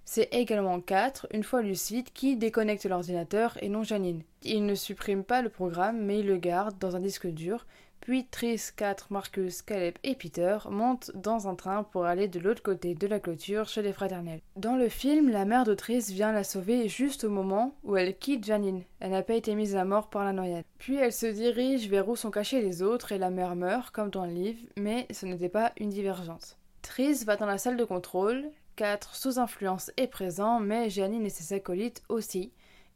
C'est 0.06 0.28
également 0.32 0.80
4, 0.80 1.26
une 1.32 1.44
fois 1.44 1.62
lucide, 1.62 2.10
qui 2.12 2.36
déconnecte 2.36 2.86
l'ordinateur 2.86 3.58
et 3.60 3.68
non 3.68 3.82
Janine. 3.82 4.22
Il 4.42 4.64
ne 4.64 4.74
supprime 4.74 5.22
pas 5.22 5.42
le 5.42 5.50
programme, 5.50 6.00
mais 6.00 6.20
il 6.20 6.26
le 6.26 6.38
garde 6.38 6.78
dans 6.78 6.96
un 6.96 7.00
disque 7.00 7.26
dur, 7.26 7.66
puis 8.00 8.26
Tris, 8.26 8.60
4, 8.76 9.12
Marcus, 9.12 9.62
Caleb 9.62 9.94
et 10.02 10.14
Peter 10.14 10.58
montent 10.70 11.10
dans 11.14 11.48
un 11.48 11.54
train 11.54 11.82
pour 11.84 12.04
aller 12.04 12.28
de 12.28 12.40
l'autre 12.40 12.62
côté 12.62 12.94
de 12.94 13.06
la 13.06 13.20
clôture 13.20 13.68
chez 13.68 13.82
les 13.82 13.92
fraternels. 13.92 14.40
Dans 14.56 14.76
le 14.76 14.88
film, 14.88 15.28
la 15.28 15.44
mère 15.44 15.64
de 15.64 15.74
Tris 15.74 16.06
vient 16.08 16.32
la 16.32 16.44
sauver 16.44 16.88
juste 16.88 17.24
au 17.24 17.30
moment 17.30 17.74
où 17.84 17.96
elle 17.96 18.16
quitte 18.16 18.44
Janine. 18.44 18.82
Elle 19.00 19.10
n'a 19.10 19.22
pas 19.22 19.34
été 19.34 19.54
mise 19.54 19.76
à 19.76 19.84
mort 19.84 20.08
par 20.08 20.24
la 20.24 20.32
noyade. 20.32 20.64
Puis 20.78 20.96
elle 20.96 21.12
se 21.12 21.26
dirige 21.26 21.88
vers 21.88 22.08
où 22.08 22.16
sont 22.16 22.30
cachés 22.30 22.60
les 22.60 22.82
autres 22.82 23.12
et 23.12 23.18
la 23.18 23.30
mère 23.30 23.56
meurt, 23.56 23.90
comme 23.90 24.10
dans 24.10 24.26
le 24.26 24.32
livre, 24.32 24.66
mais 24.76 25.06
ce 25.10 25.26
n'était 25.26 25.48
pas 25.48 25.72
une 25.76 25.90
divergence. 25.90 26.56
Tris 26.82 27.24
va 27.24 27.36
dans 27.36 27.46
la 27.46 27.58
salle 27.58 27.76
de 27.76 27.84
contrôle, 27.84 28.46
4 28.76 29.14
sous 29.14 29.38
influence 29.38 29.90
est 29.98 30.06
présent, 30.06 30.58
mais 30.58 30.88
Janine 30.88 31.26
et 31.26 31.30
ses 31.30 31.54
acolytes 31.54 32.02
aussi, 32.08 32.52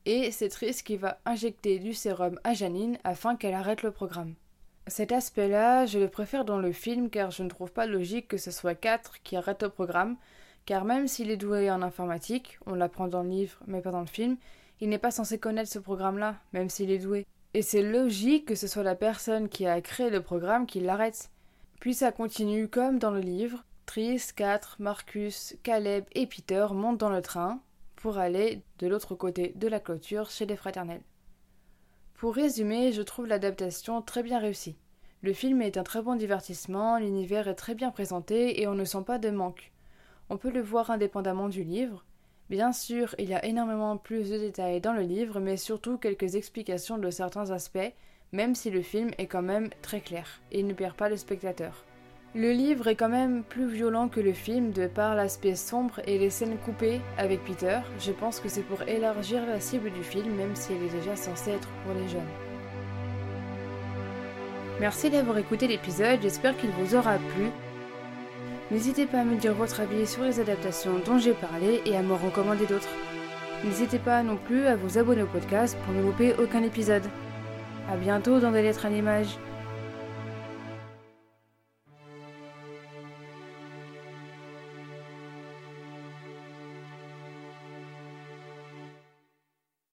et 0.07 0.31
c'est 0.31 0.49
Tris 0.49 0.77
qui 0.85 0.97
va 0.97 1.21
injecter 1.25 1.79
du 1.79 1.95
sérum 1.95 2.39
à 2.45 2.55
Janine 2.55 2.99
afin 3.05 3.37
qu'elle 3.37 3.55
arrête 3.55 3.83
le 3.83 3.91
programme. 3.91 4.35
Cet 4.87 5.13
aspect-là, 5.13 5.87
je 5.87 5.99
le 5.99 6.09
préfère 6.09 6.45
dans 6.45 6.59
le 6.59 6.71
film 6.73 7.09
car 7.09 7.31
je 7.31 7.43
ne 7.43 7.49
trouve 7.49 7.73
pas 7.73 7.87
logique 7.87 8.29
que 8.29 8.37
ce 8.37 8.51
soit 8.51 8.75
4 8.75 9.23
qui 9.23 9.35
arrête 9.35 9.63
le 9.63 9.71
programme, 9.71 10.17
car 10.67 10.85
même 10.85 11.09
s'il 11.09 11.31
est 11.31 11.39
doué 11.39 11.71
en 11.71 11.81
informatique, 11.81 12.59
on 12.67 12.75
l'apprend 12.75 13.09
dans 13.09 13.23
le 13.23 13.31
livre 13.31 13.59
mais 13.67 13.81
pas 13.81 13.93
dans 13.93 14.01
le 14.01 14.07
film, 14.07 14.37
il 14.81 14.91
n'est 14.91 14.99
pas 14.99 15.11
censé 15.11 15.39
connaître 15.39 15.71
ce 15.71 15.79
programme-là, 15.79 16.37
même 16.53 16.69
s'il 16.69 16.91
est 16.91 16.99
doué. 16.99 17.27
Et 17.55 17.63
c'est 17.63 17.83
logique 17.83 18.47
que 18.47 18.55
ce 18.55 18.67
soit 18.67 18.83
la 18.83 18.95
personne 18.95 19.49
qui 19.49 19.67
a 19.67 19.81
créé 19.81 20.11
le 20.11 20.21
programme 20.21 20.67
qui 20.67 20.81
l'arrête. 20.81 21.31
Puis 21.81 21.95
ça 21.95 22.13
continue 22.13 22.69
comme 22.69 22.99
dans 22.99 23.11
le 23.11 23.21
livre. 23.21 23.65
Tris, 23.87 24.21
4, 24.37 24.77
Marcus, 24.81 25.57
Caleb 25.63 26.05
et 26.13 26.27
Peter 26.27 26.67
montent 26.73 26.99
dans 26.99 27.11
le 27.11 27.23
train 27.23 27.61
pour 27.97 28.19
aller 28.19 28.61
de 28.81 28.87
l'autre 28.87 29.15
côté 29.15 29.53
de 29.57 29.69
la 29.69 29.81
clôture 29.81 30.29
chez 30.31 30.45
les 30.45 30.57
fraternels. 30.57 31.03
Pour 32.25 32.37
résumer, 32.37 32.91
je 32.91 33.03
trouve 33.03 33.27
l'adaptation 33.27 34.01
très 34.01 34.23
bien 34.23 34.39
réussie. 34.39 34.79
Le 35.21 35.35
film 35.35 35.61
est 35.61 35.77
un 35.77 35.83
très 35.83 36.01
bon 36.01 36.15
divertissement, 36.15 36.97
l'univers 36.97 37.49
est 37.49 37.55
très 37.55 37.75
bien 37.75 37.91
présenté 37.91 38.63
et 38.63 38.67
on 38.67 38.75
ne 38.75 38.87
sent 38.87 39.03
pas 39.07 39.19
de 39.19 39.29
manque. 39.29 39.73
On 40.31 40.39
peut 40.39 40.51
le 40.51 40.63
voir 40.63 40.91
indépendamment 40.91 41.51
du 41.51 41.65
livre. 41.65 42.03
Bien 42.49 42.73
sûr, 42.73 43.15
il 43.19 43.29
y 43.29 43.35
a 43.35 43.45
énormément 43.45 43.99
plus 43.99 44.31
de 44.31 44.39
détails 44.39 44.81
dans 44.81 44.95
le 44.95 45.03
livre, 45.03 45.39
mais 45.39 45.59
surtout 45.59 45.99
quelques 45.99 46.35
explications 46.35 46.97
de 46.97 47.11
certains 47.11 47.51
aspects, 47.51 47.93
même 48.33 48.55
si 48.55 48.71
le 48.71 48.81
film 48.81 49.11
est 49.19 49.27
quand 49.27 49.43
même 49.43 49.69
très 49.83 50.01
clair 50.01 50.41
et 50.51 50.63
ne 50.63 50.73
perd 50.73 50.97
pas 50.97 51.11
le 51.11 51.19
spectateur. 51.19 51.85
Le 52.37 52.51
livre 52.51 52.89
est 52.89 52.97
quand 52.97 53.09
même 53.09 53.45
plus 53.45 53.69
violent 53.69 54.09
que 54.09 54.19
le 54.19 54.33
film 54.33 54.73
de 54.73 54.89
par 54.89 55.15
l'aspect 55.15 55.55
sombre 55.55 56.01
et 56.05 56.19
les 56.19 56.31
scènes 56.31 56.57
coupées 56.65 57.01
avec 57.17 57.45
Peter. 57.45 57.79
Je 58.01 58.11
pense 58.11 58.41
que 58.41 58.49
c'est 58.49 58.65
pour 58.65 58.83
élargir 58.89 59.47
la 59.47 59.61
cible 59.61 59.93
du 59.93 60.03
film, 60.03 60.35
même 60.35 60.57
si 60.57 60.73
elle 60.73 60.83
est 60.83 60.99
déjà 60.99 61.15
censée 61.15 61.53
être 61.53 61.69
pour 61.85 61.95
les 61.95 62.09
jeunes. 62.09 62.21
Merci 64.81 65.11
d'avoir 65.11 65.39
écouté 65.39 65.69
l'épisode, 65.69 66.19
j'espère 66.23 66.57
qu'il 66.57 66.71
vous 66.71 66.97
aura 66.97 67.19
plu. 67.19 67.45
N'hésitez 68.73 69.07
pas 69.07 69.21
à 69.21 69.25
me 69.25 69.37
dire 69.37 69.55
votre 69.55 69.81
avis 69.81 70.05
sur 70.05 70.25
les 70.25 70.41
adaptations 70.41 70.99
dont 71.07 71.19
j'ai 71.19 71.35
parlé 71.35 71.83
et 71.87 71.97
à 71.97 72.03
me 72.03 72.15
recommander 72.15 72.67
d'autres. 72.67 72.89
N'hésitez 73.63 74.01
pas 74.01 74.25
non 74.25 74.39
plus 74.39 74.67
à 74.67 74.75
vous 74.75 74.99
abonner 74.99 75.23
au 75.23 75.27
podcast 75.27 75.79
pour 75.85 75.95
ne 75.95 76.03
louper 76.03 76.35
aucun 76.43 76.65
épisode. 76.65 77.05
A 77.89 77.97
bientôt 77.97 78.41
dans 78.41 78.51
des 78.51 78.63
lettres 78.63 78.87
à 78.87 78.91
l'image. 78.91 79.39